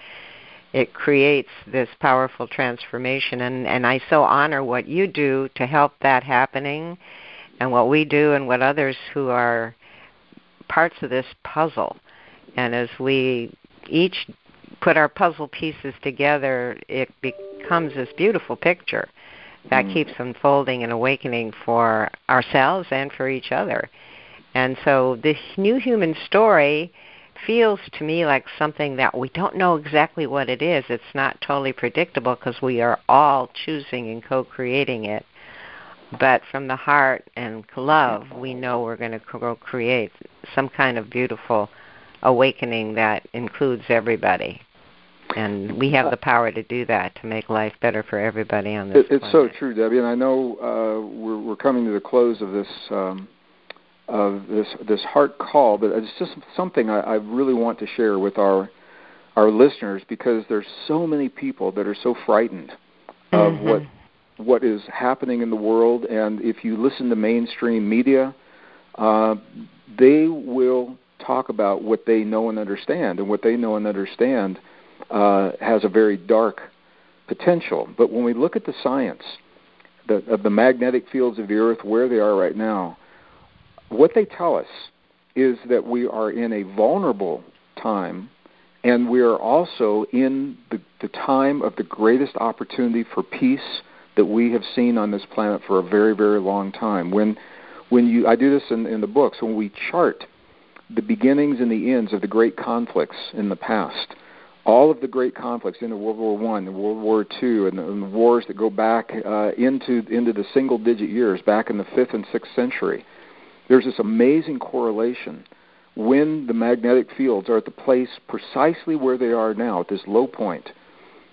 It 0.73 0.95
creates 0.95 1.49
this 1.67 1.89
powerful 1.99 2.47
transformation, 2.47 3.41
and 3.41 3.67
and 3.67 3.87
I 3.87 4.01
so 4.09 4.23
honor 4.23 4.63
what 4.63 4.87
you 4.87 5.07
do 5.07 5.49
to 5.57 5.67
help 5.67 5.95
that 6.01 6.23
happening, 6.23 6.97
and 7.59 7.73
what 7.73 7.89
we 7.89 8.05
do, 8.05 8.33
and 8.35 8.47
what 8.47 8.63
others 8.63 8.97
who 9.13 9.29
are 9.29 9.75
parts 10.69 10.97
of 11.03 11.11
this 11.11 11.27
puzzle. 11.43 11.97
And 12.57 12.75
as 12.75 12.89
we 12.99 13.53
each 13.89 14.29
put 14.81 14.97
our 14.97 15.09
puzzle 15.09 15.49
pieces 15.49 15.95
together, 16.03 16.79
it 16.89 17.11
becomes 17.21 17.95
this 17.95 18.09
beautiful 18.17 18.57
picture 18.57 19.09
that 19.69 19.85
mm. 19.85 19.93
keeps 19.93 20.13
unfolding 20.19 20.83
and 20.83 20.93
awakening 20.93 21.53
for 21.65 22.11
ourselves 22.29 22.89
and 22.91 23.13
for 23.13 23.29
each 23.29 23.53
other. 23.53 23.89
And 24.55 24.77
so 24.85 25.17
this 25.23 25.39
new 25.57 25.77
human 25.77 26.15
story 26.27 26.93
feels 27.47 27.81
to 27.93 28.05
me 28.05 28.27
like 28.27 28.45
something 28.59 28.97
that 28.97 29.17
we 29.17 29.29
don't 29.31 29.57
know 29.57 29.77
exactly 29.77 30.27
what 30.27 30.49
it 30.49 30.63
is. 30.63 30.85
It's 30.89 31.03
not 31.15 31.41
totally 31.41 31.73
predictable 31.73 32.35
because 32.35 32.61
we 32.61 32.81
are 32.81 32.99
all 33.09 33.51
choosing 33.65 34.11
and 34.11 34.25
co 34.25 34.45
creating 34.45 35.05
it. 35.05 35.25
But 36.19 36.43
from 36.51 36.67
the 36.67 36.77
heart 36.77 37.31
and 37.37 37.65
love, 37.77 38.33
we 38.35 38.53
know 38.53 38.83
we're 38.83 38.97
going 38.97 39.13
to 39.13 39.21
co 39.21 39.55
create 39.57 40.13
some 40.55 40.69
kind 40.69 40.99
of 40.99 41.09
beautiful 41.09 41.71
awakening 42.23 42.95
that 42.95 43.27
includes 43.33 43.85
everybody. 43.89 44.61
And 45.37 45.79
we 45.79 45.93
have 45.93 46.11
the 46.11 46.17
power 46.17 46.51
to 46.51 46.63
do 46.65 46.85
that 46.87 47.15
to 47.21 47.27
make 47.27 47.49
life 47.49 47.73
better 47.81 48.03
for 48.03 48.19
everybody 48.19 48.75
on 48.75 48.89
this. 48.89 48.99
It, 48.99 49.13
it's 49.13 49.31
planet. 49.31 49.53
so 49.53 49.59
true, 49.59 49.75
Debbie. 49.75 49.99
And 49.99 50.07
I 50.07 50.17
know 50.17 50.57
uh, 50.57 51.07
we're, 51.07 51.39
we're 51.39 51.57
coming 51.57 51.85
to 51.85 51.93
the 51.93 52.01
close 52.01 52.43
of 52.43 52.51
this 52.51 52.67
um, 52.91 53.29
of 54.11 54.49
this 54.49 54.67
this 54.89 55.03
heart 55.05 55.39
call, 55.39 55.79
but 55.79 55.91
it's 55.93 56.09
just 56.19 56.33
something 56.57 56.91
I, 56.91 57.01
I 57.01 57.15
really 57.15 57.55
want 57.55 57.79
to 57.79 57.87
share 57.87 58.19
with 58.19 58.39
our 58.39 58.69
our 59.37 59.51
listeners 59.51 60.03
because 60.09 60.45
there's 60.49 60.67
so 60.89 61.07
many 61.07 61.29
people 61.29 61.71
that 61.73 61.87
are 61.87 61.97
so 62.03 62.15
frightened 62.27 62.73
of 63.33 63.53
mm-hmm. 63.53 63.69
what 63.69 63.83
what 64.37 64.65
is 64.65 64.83
happening 64.93 65.43
in 65.43 65.51
the 65.51 65.57
world, 65.57 66.05
and 66.05 66.41
if 66.41 66.65
you 66.65 66.77
listen 66.77 67.09
to 67.11 67.17
mainstream 67.17 67.89
media, 67.89 68.35
uh, 68.97 69.37
they 69.99 70.27
will 70.27 70.97
talk 71.25 71.51
about 71.51 71.83
what 71.83 72.07
they 72.07 72.21
know 72.21 72.49
and 72.49 72.59
understand, 72.59 73.21
and 73.21 73.29
what 73.29 73.43
they 73.43 73.57
know 73.57 73.77
and 73.77 73.87
understand 73.87 74.59
uh, 75.11 75.53
has 75.61 75.85
a 75.85 75.89
very 75.89 76.17
dark 76.17 76.61
potential. 77.29 77.89
But 77.97 78.11
when 78.11 78.25
we 78.25 78.35
look 78.35 78.57
at 78.57 78.67
the 78.67 78.75
science 78.83 79.23
the, 80.09 80.17
of 80.33 80.43
the 80.43 80.51
magnetic 80.51 81.05
fields 81.13 81.39
of 81.39 81.47
the 81.47 81.55
Earth, 81.55 81.85
where 81.85 82.09
they 82.09 82.19
are 82.19 82.35
right 82.35 82.57
now, 82.57 82.97
what 83.91 84.13
they 84.15 84.25
tell 84.25 84.57
us 84.57 84.67
is 85.37 85.59
that 85.69 85.87
we 85.87 86.07
are 86.07 86.31
in 86.31 86.53
a 86.53 86.63
vulnerable 86.75 87.45
time 87.81 88.31
and 88.83 89.09
we 89.09 89.21
are 89.21 89.37
also 89.37 90.07
in 90.13 90.57
the, 90.71 90.81
the 91.03 91.09
time 91.09 91.61
of 91.63 91.77
the 91.77 91.83
greatest 91.83 92.35
opportunity 92.37 93.05
for 93.15 93.23
peace 93.23 93.83
that 94.17 94.25
we 94.25 94.53
have 94.53 94.63
seen 94.75 94.97
on 94.97 95.11
this 95.11 95.23
planet 95.35 95.61
for 95.67 95.79
a 95.79 95.83
very, 95.83 96.15
very 96.15 96.41
long 96.41 96.73
time. 96.73 97.11
When, 97.11 97.37
when 97.91 98.07
you, 98.07 98.27
I 98.27 98.37
do 98.37 98.51
this 98.51 98.71
in, 98.71 98.87
in 98.87 99.01
the 99.01 99.07
books, 99.07 99.43
when 99.43 99.55
we 99.55 99.71
chart 99.91 100.25
the 100.95 101.03
beginnings 101.03 101.61
and 101.61 101.71
the 101.71 101.93
ends 101.93 102.13
of 102.13 102.21
the 102.21 102.27
great 102.27 102.57
conflicts 102.57 103.17
in 103.35 103.49
the 103.49 103.57
past, 103.57 104.15
all 104.65 104.91
of 104.91 105.01
the 105.01 105.09
great 105.09 105.35
conflicts 105.35 105.79
in 105.81 105.91
World 105.99 106.19
War 106.19 106.37
One, 106.37 106.67
and 106.67 106.77
World 106.77 107.01
War 107.03 107.25
Two, 107.25 107.67
and, 107.67 107.79
and 107.79 108.03
the 108.03 108.07
wars 108.07 108.45
that 108.47 108.57
go 108.57 108.69
back 108.69 109.11
uh, 109.25 109.53
into 109.57 110.05
into 110.11 110.33
the 110.35 110.45
single-digit 110.53 111.09
years, 111.09 111.41
back 111.43 111.71
in 111.71 111.79
the 111.79 111.87
fifth 111.95 112.13
and 112.13 112.27
sixth 112.31 112.51
century, 112.55 113.05
there's 113.71 113.85
this 113.85 113.99
amazing 114.01 114.59
correlation 114.59 115.45
when 115.95 116.47
the 116.47 116.53
magnetic 116.53 117.09
fields 117.17 117.49
are 117.49 117.57
at 117.57 117.65
the 117.65 117.71
place 117.71 118.09
precisely 118.29 118.97
where 118.97 119.17
they 119.17 119.33
are 119.33 119.55
now, 119.55 119.81
at 119.81 119.89
this 119.89 120.01
low 120.07 120.27
point, 120.27 120.71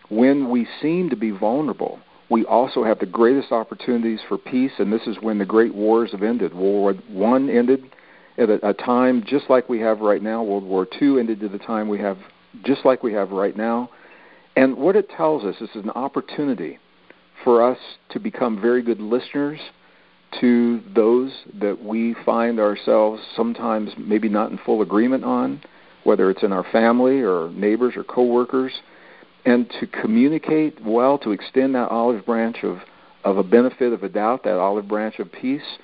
when 0.10 0.50
we 0.50 0.68
seem 0.82 1.10
to 1.10 1.16
be 1.16 1.32
vulnerable, 1.32 2.00
we 2.30 2.46
also 2.46 2.84
have 2.84 3.00
the 3.00 3.06
greatest 3.06 3.52
opportunities 3.52 4.20
for 4.28 4.38
peace, 4.38 4.72
and 4.78 4.94
this 4.94 5.08
is 5.08 5.18
when 5.22 5.40
the 5.40 5.46
great 5.46 5.74
wars 5.74 6.12
have 6.12 6.22
ended. 6.22 6.54
World 6.54 7.02
War 7.10 7.30
One 7.30 7.50
ended 7.50 7.90
at 8.38 8.50
a, 8.50 8.70
a 8.70 8.74
time 8.74 9.24
just 9.26 9.50
like 9.50 9.68
we 9.68 9.80
have 9.80 10.02
right 10.02 10.22
now. 10.22 10.44
World 10.44 10.64
War 10.64 10.86
Two 11.00 11.18
ended 11.18 11.44
at 11.44 11.52
the 11.52 11.58
time 11.58 11.90
we 11.90 12.00
have 12.00 12.18
just 12.64 12.86
like 12.86 13.02
we 13.02 13.14
have 13.14 13.32
right 13.32 13.58
now. 13.58 13.90
And 14.56 14.78
what 14.78 14.96
it 14.96 15.10
tells 15.10 15.44
us 15.44 15.56
is 15.62 15.70
an 15.76 15.90
opportunity 15.92 16.78
for 17.44 17.64
us 17.64 17.78
to 18.10 18.20
become 18.20 18.62
very 18.62 18.82
good 18.82 19.00
listeners 19.00 19.60
to 20.40 20.82
those 20.94 21.32
that 21.60 21.84
we 21.84 22.16
find 22.26 22.60
ourselves 22.60 23.22
sometimes 23.36 23.92
maybe 23.98 24.30
not 24.30 24.52
in 24.52 24.58
full 24.60 24.82
agreement 24.82 25.24
on, 25.24 25.62
whether 26.04 26.30
it's 26.30 26.44
in 26.44 26.52
our 26.52 26.66
family 26.72 27.22
or 27.22 27.50
neighbors 27.52 27.94
or 27.96 28.04
coworkers, 28.04 28.72
and 29.46 29.70
to 29.80 29.88
communicate 29.88 30.84
well, 30.84 31.18
to 31.20 31.32
extend 31.32 31.76
that 31.76 31.90
olive 31.90 32.26
branch 32.26 32.58
of, 32.64 32.80
of 33.24 33.38
a 33.38 33.44
benefit 33.44 33.94
of 33.94 34.04
a 34.04 34.10
doubt, 34.10 34.44
that 34.44 34.58
olive 34.58 34.88
branch 34.88 35.20
of 35.20 35.32
peace. 35.32 35.78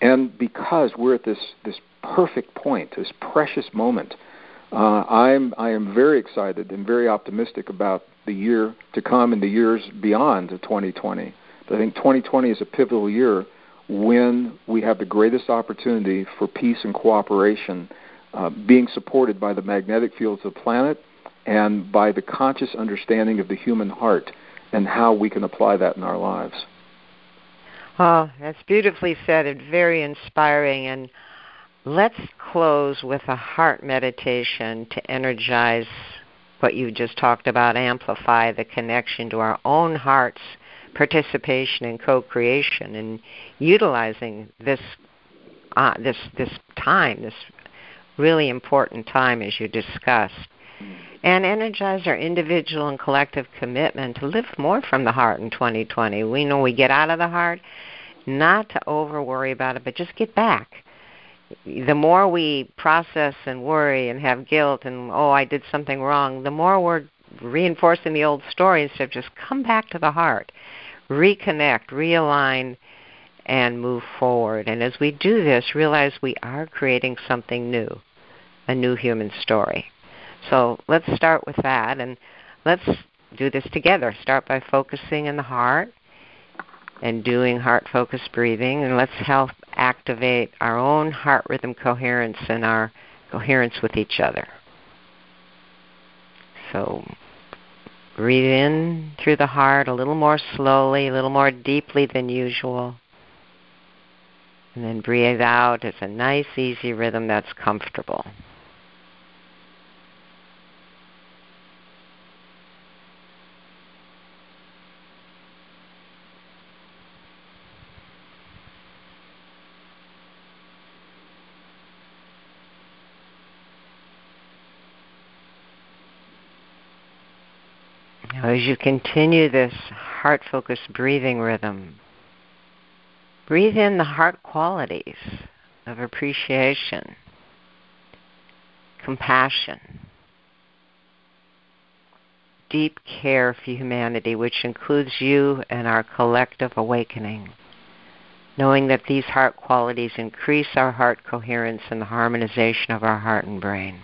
And 0.00 0.36
because 0.38 0.92
we're 0.96 1.14
at 1.14 1.24
this, 1.24 1.38
this 1.64 1.76
perfect 2.02 2.54
point, 2.54 2.94
this 2.96 3.12
precious 3.20 3.66
moment, 3.72 4.14
uh, 4.72 5.04
I'm, 5.08 5.52
I 5.58 5.70
am 5.70 5.92
very 5.94 6.18
excited 6.18 6.70
and 6.70 6.86
very 6.86 7.08
optimistic 7.08 7.68
about 7.68 8.04
the 8.26 8.32
year 8.32 8.74
to 8.92 9.02
come 9.02 9.32
and 9.32 9.42
the 9.42 9.48
years 9.48 9.82
beyond 10.00 10.50
2020. 10.50 11.34
But 11.68 11.74
I 11.74 11.78
think 11.78 11.96
2020 11.96 12.50
is 12.50 12.60
a 12.60 12.64
pivotal 12.64 13.10
year 13.10 13.44
when 13.90 14.56
we 14.68 14.80
have 14.80 14.98
the 14.98 15.04
greatest 15.04 15.50
opportunity 15.50 16.24
for 16.38 16.46
peace 16.46 16.78
and 16.84 16.94
cooperation 16.94 17.88
uh, 18.32 18.48
being 18.48 18.86
supported 18.94 19.40
by 19.40 19.52
the 19.52 19.62
magnetic 19.62 20.12
fields 20.16 20.40
of 20.44 20.54
the 20.54 20.60
planet 20.60 21.02
and 21.46 21.90
by 21.90 22.12
the 22.12 22.22
conscious 22.22 22.70
understanding 22.78 23.40
of 23.40 23.48
the 23.48 23.56
human 23.56 23.90
heart 23.90 24.30
and 24.72 24.86
how 24.86 25.12
we 25.12 25.28
can 25.28 25.42
apply 25.42 25.76
that 25.76 25.96
in 25.96 26.04
our 26.04 26.16
lives. 26.16 26.54
Oh, 27.98 28.30
that's 28.40 28.62
beautifully 28.68 29.16
said 29.26 29.46
and 29.46 29.60
very 29.70 30.02
inspiring. 30.02 30.86
And 30.86 31.10
let's 31.84 32.20
close 32.52 33.02
with 33.02 33.22
a 33.26 33.34
heart 33.34 33.82
meditation 33.82 34.86
to 34.92 35.10
energize 35.10 35.86
what 36.60 36.74
you 36.74 36.92
just 36.92 37.18
talked 37.18 37.48
about, 37.48 37.76
amplify 37.76 38.52
the 38.52 38.64
connection 38.64 39.28
to 39.30 39.40
our 39.40 39.58
own 39.64 39.96
hearts 39.96 40.40
participation 40.94 41.86
and 41.86 42.00
co-creation 42.00 42.94
and 42.94 43.20
utilizing 43.58 44.48
this 44.58 44.80
uh, 45.76 45.94
this 45.98 46.16
this 46.36 46.50
time, 46.76 47.22
this 47.22 47.34
really 48.18 48.48
important 48.48 49.06
time 49.06 49.40
as 49.42 49.58
you 49.60 49.68
discussed, 49.68 50.48
and 51.22 51.44
energize 51.44 52.06
our 52.06 52.16
individual 52.16 52.88
and 52.88 52.98
collective 52.98 53.46
commitment 53.58 54.16
to 54.16 54.26
live 54.26 54.46
more 54.58 54.82
from 54.82 55.04
the 55.04 55.12
heart 55.12 55.40
in 55.40 55.50
2020. 55.50 56.24
We 56.24 56.44
know 56.44 56.60
we 56.60 56.74
get 56.74 56.90
out 56.90 57.10
of 57.10 57.18
the 57.18 57.28
heart, 57.28 57.60
not 58.26 58.68
to 58.70 58.88
over 58.88 59.22
worry 59.22 59.52
about 59.52 59.76
it, 59.76 59.84
but 59.84 59.94
just 59.94 60.14
get 60.16 60.34
back. 60.34 60.84
The 61.64 61.94
more 61.94 62.28
we 62.28 62.70
process 62.76 63.34
and 63.46 63.64
worry 63.64 64.08
and 64.08 64.20
have 64.20 64.46
guilt 64.46 64.84
and 64.84 65.10
oh 65.10 65.30
I 65.30 65.44
did 65.44 65.62
something 65.70 66.00
wrong, 66.00 66.42
the 66.42 66.50
more 66.50 66.80
we're 66.80 67.04
reinforcing 67.42 68.12
the 68.12 68.24
old 68.24 68.42
story 68.50 68.82
instead 68.82 69.04
of 69.04 69.10
just 69.10 69.28
come 69.36 69.62
back 69.62 69.88
to 69.90 69.98
the 69.98 70.10
heart 70.10 70.52
reconnect, 71.10 71.88
realign, 71.88 72.76
and 73.46 73.80
move 73.80 74.02
forward. 74.18 74.68
And 74.68 74.82
as 74.82 74.94
we 75.00 75.10
do 75.10 75.42
this, 75.44 75.74
realize 75.74 76.12
we 76.22 76.34
are 76.42 76.66
creating 76.66 77.16
something 77.26 77.70
new, 77.70 78.00
a 78.68 78.74
new 78.74 78.94
human 78.94 79.30
story. 79.42 79.86
So 80.48 80.78
let's 80.88 81.12
start 81.16 81.44
with 81.46 81.56
that 81.62 81.98
and 81.98 82.16
let's 82.64 82.88
do 83.36 83.50
this 83.50 83.66
together. 83.72 84.14
Start 84.22 84.46
by 84.46 84.60
focusing 84.70 85.26
in 85.26 85.36
the 85.36 85.42
heart 85.42 85.92
and 87.02 87.24
doing 87.24 87.58
heart 87.58 87.86
focused 87.92 88.30
breathing 88.32 88.84
and 88.84 88.96
let's 88.96 89.12
help 89.12 89.50
activate 89.74 90.52
our 90.60 90.78
own 90.78 91.10
heart 91.10 91.44
rhythm 91.48 91.74
coherence 91.74 92.38
and 92.48 92.64
our 92.64 92.92
coherence 93.30 93.74
with 93.82 93.96
each 93.96 94.20
other. 94.20 94.46
So 96.72 97.04
Breathe 98.20 98.52
in 98.52 99.12
through 99.18 99.36
the 99.36 99.46
heart 99.46 99.88
a 99.88 99.94
little 99.94 100.14
more 100.14 100.38
slowly, 100.54 101.08
a 101.08 101.12
little 101.12 101.30
more 101.30 101.50
deeply 101.50 102.04
than 102.04 102.28
usual. 102.28 102.96
And 104.74 104.84
then 104.84 105.00
breathe 105.00 105.40
out. 105.40 105.84
It's 105.84 106.02
a 106.02 106.06
nice, 106.06 106.44
easy 106.54 106.92
rhythm 106.92 107.28
that's 107.28 107.50
comfortable. 107.54 108.26
As 128.42 128.62
you 128.62 128.76
continue 128.76 129.48
this 129.48 129.74
heart 129.74 130.42
focused 130.50 130.92
breathing 130.92 131.40
rhythm, 131.40 131.96
breathe 133.46 133.76
in 133.76 133.98
the 133.98 134.04
heart 134.04 134.42
qualities 134.42 135.16
of 135.86 135.98
appreciation, 135.98 137.16
compassion, 139.04 139.78
deep 142.70 142.98
care 143.04 143.54
for 143.54 143.70
humanity, 143.72 144.34
which 144.34 144.64
includes 144.64 145.20
you 145.20 145.62
and 145.68 145.86
our 145.86 146.02
collective 146.02 146.72
awakening. 146.76 147.50
knowing 148.56 148.88
that 148.88 149.04
these 149.08 149.24
heart 149.24 149.56
qualities 149.56 150.12
increase 150.18 150.66
our 150.76 150.92
heart 150.92 151.18
coherence 151.24 151.80
and 151.88 152.00
the 152.00 152.04
harmonization 152.04 152.92
of 152.92 153.02
our 153.02 153.18
heart 153.18 153.46
and 153.46 153.58
brain. 153.58 154.02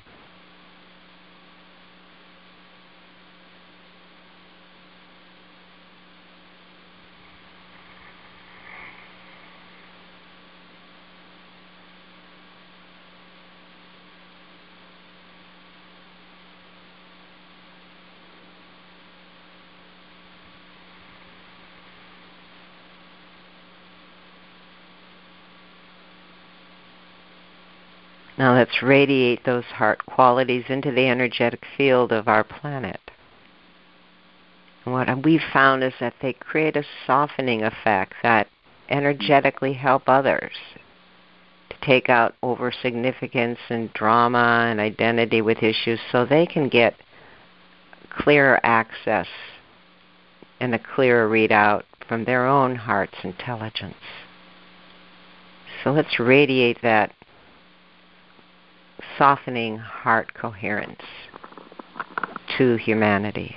Now 28.39 28.55
let's 28.55 28.83
radiate 28.83 29.45
those 29.45 29.65
heart 29.65 30.05
qualities 30.07 30.65
into 30.69 30.91
the 30.91 31.09
energetic 31.09 31.65
field 31.77 32.13
of 32.13 32.29
our 32.29 32.45
planet. 32.45 33.01
And 34.85 34.93
what 34.93 35.25
we've 35.25 35.41
found 35.53 35.83
is 35.83 35.95
that 36.01 36.15
they 36.21 36.35
create 36.35 36.77
a 36.77 36.85
softening 37.07 37.63
effect 37.63 38.15
that 38.23 38.49
energetically 38.89 39.73
help 39.73 40.03
others 40.07 40.53
to 41.71 41.77
take 41.83 42.09
out 42.09 42.35
over 42.43 42.71
significance 42.71 43.59
and 43.69 43.93
drama 43.95 44.69
and 44.71 44.81
identity 44.81 45.41
with 45.41 45.63
issues 45.63 45.99
so 46.13 46.25
they 46.25 46.47
can 46.47 46.69
get 46.69 46.95
clearer 48.11 48.61
access 48.63 49.27
and 50.61 50.75
a 50.75 50.79
clearer 50.79 51.29
readout 51.29 51.83
from 52.07 52.25
their 52.25 52.47
own 52.47 52.77
heart's 52.77 53.19
intelligence. 53.25 53.95
So 55.83 55.91
let's 55.93 56.19
radiate 56.19 56.81
that 56.83 57.13
softening 59.19 59.79
heart 59.79 60.33
coherence 60.35 61.01
to 62.59 62.77
humanity. 62.77 63.57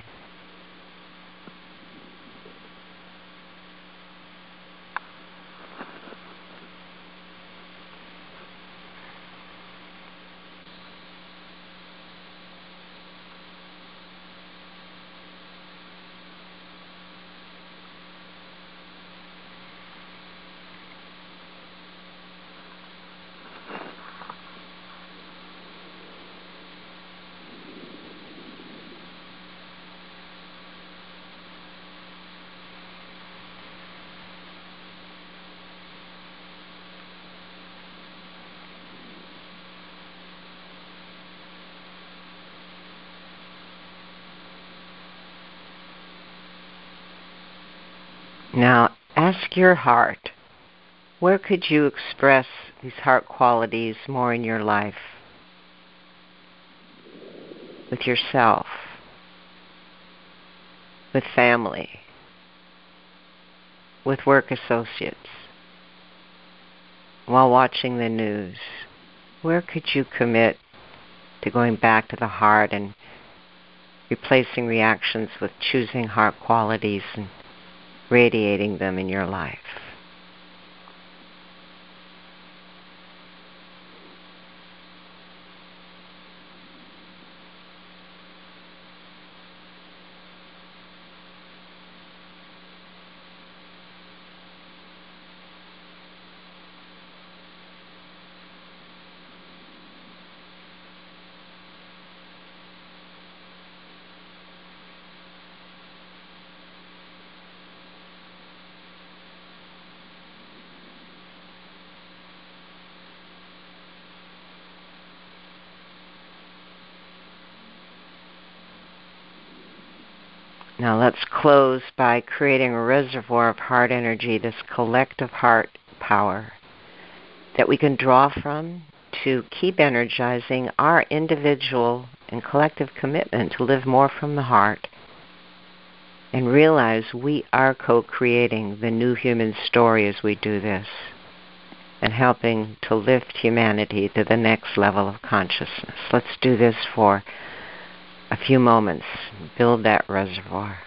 Now, 48.60 48.98
ask 49.16 49.56
your 49.56 49.74
heart 49.74 50.32
where 51.22 51.40
could 51.40 51.70
you 51.70 51.86
express 51.86 52.46
these 52.84 52.92
heart 53.04 53.26
qualities 53.26 53.96
more 54.06 54.34
in 54.34 54.44
your 54.44 54.62
life? 54.62 55.16
With 57.90 58.06
yourself, 58.06 58.66
with 61.14 61.24
family, 61.34 62.02
with 64.04 64.26
work 64.26 64.52
associates, 64.52 65.30
while 67.28 67.50
watching 67.50 67.98
the 67.98 68.10
news. 68.10 68.58
Where 69.42 69.62
could 69.62 69.96
you 69.96 70.04
commit 70.04 70.58
to 71.44 71.50
going 71.50 71.78
back 71.78 72.10
to 72.10 72.18
the 72.18 72.28
heart 72.28 72.74
and 72.74 72.94
replacing 74.10 74.68
reactions 74.68 75.30
with 75.40 75.52
choosing 75.62 76.08
heart 76.08 76.36
qualities 76.42 77.04
and 77.16 77.30
radiating 78.10 78.78
them 78.78 78.98
in 79.00 79.10
your 79.10 79.26
life. 79.26 79.60
Now 120.80 120.98
let's 120.98 121.26
close 121.26 121.82
by 121.98 122.22
creating 122.22 122.74
a 122.74 122.82
reservoir 122.82 123.50
of 123.50 123.60
heart 123.60 123.92
energy, 123.92 124.38
this 124.38 124.56
collective 124.74 125.30
heart 125.30 125.78
power 126.00 126.54
that 127.58 127.68
we 127.68 127.76
can 127.76 127.98
draw 127.98 128.30
from 128.30 128.84
to 129.26 129.44
keep 129.52 129.78
energizing 129.78 130.70
our 130.80 131.02
individual 131.10 132.06
and 132.30 132.42
collective 132.42 132.92
commitment 132.98 133.52
to 133.58 133.66
live 133.66 133.86
more 133.86 134.08
from 134.08 134.38
the 134.38 134.44
heart 134.44 134.88
and 136.32 136.48
realize 136.48 137.14
we 137.14 137.44
are 137.52 137.76
co 137.76 138.02
creating 138.02 138.80
the 138.80 138.92
new 138.92 139.16
human 139.16 139.54
story 139.66 140.08
as 140.08 140.24
we 140.24 140.36
do 140.36 140.62
this 140.62 140.88
and 142.02 142.14
helping 142.14 142.78
to 142.84 142.96
lift 142.96 143.36
humanity 143.36 144.08
to 144.16 144.24
the 144.24 144.38
next 144.38 144.78
level 144.78 145.10
of 145.10 145.22
consciousness. 145.22 145.98
Let's 146.14 146.38
do 146.40 146.56
this 146.56 146.78
for 146.96 147.22
a 148.32 148.38
few 148.38 148.60
moments, 148.60 149.06
build 149.58 149.84
that 149.84 150.06
reservoir. 150.08 150.78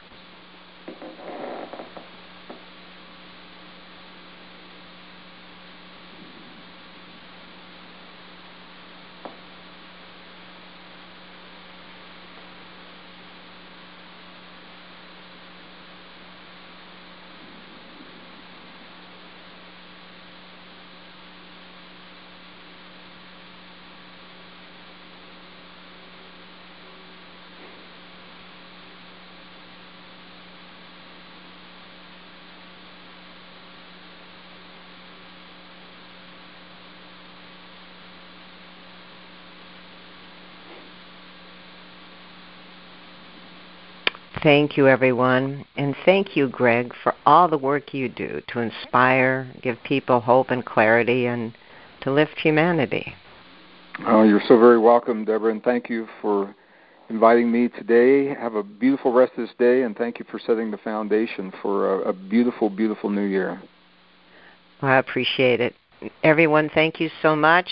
Thank 44.42 44.76
you, 44.76 44.88
everyone. 44.88 45.64
And 45.76 45.94
thank 46.05 46.37
you, 46.37 46.48
Gregg, 46.48 46.92
for 47.05 47.14
all 47.24 47.48
the 47.48 47.59
work 47.59 47.94
you 47.94 48.09
do 48.09 48.42
to 48.48 48.59
inspire, 48.59 49.48
give 49.62 49.76
people 49.85 50.20
hope 50.20 50.50
and 50.50 50.64
clarity, 50.64 51.26
and 51.26 51.57
to 52.00 52.11
lift 52.11 52.37
humanity. 52.38 53.14
Oh, 54.07 54.24
you're 54.24 54.42
so 54.48 54.59
very 54.59 54.81
welcome, 54.81 55.24
Deborah, 55.24 55.52
and 55.52 55.62
thank 55.62 55.88
you 55.88 56.09
for 56.20 56.52
inviting 57.09 57.52
me 57.52 57.68
today. 57.68 58.35
Have 58.35 58.57
a 58.57 58.64
beautiful 58.64 59.12
rest 59.12 59.33
of 59.37 59.46
this 59.46 59.55
day, 59.59 59.83
and 59.83 59.96
thank 59.96 60.18
you 60.18 60.24
for 60.28 60.40
setting 60.40 60.72
the 60.72 60.78
foundation 60.78 61.52
for 61.62 62.02
a, 62.02 62.09
a 62.09 62.12
beautiful, 62.12 62.68
beautiful 62.68 63.11
new 63.11 63.26
year. 63.26 63.62
Well, 64.81 64.90
I 64.90 64.96
appreciate 64.96 65.61
it. 65.61 65.74
Everyone, 66.24 66.68
thank 66.74 66.98
you 66.98 67.11
so 67.20 67.37
much. 67.37 67.68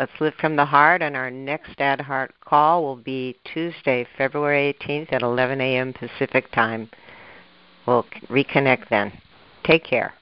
Let's 0.00 0.18
Live 0.18 0.32
from 0.40 0.56
the 0.56 0.64
Heart, 0.64 1.02
and 1.02 1.14
our 1.14 1.30
next 1.30 1.78
Ad 1.78 2.00
Heart 2.00 2.32
call 2.42 2.82
will 2.82 2.96
be 2.96 3.36
Tuesday, 3.44 4.06
February 4.16 4.74
18th 4.80 5.12
at 5.12 5.20
11 5.20 5.60
a.m. 5.60 5.92
Pacific 5.92 6.50
Time. 6.52 6.88
We'll 7.84 8.06
reconnect 8.30 8.88
then. 8.88 9.12
Take 9.62 9.84
care. 9.84 10.14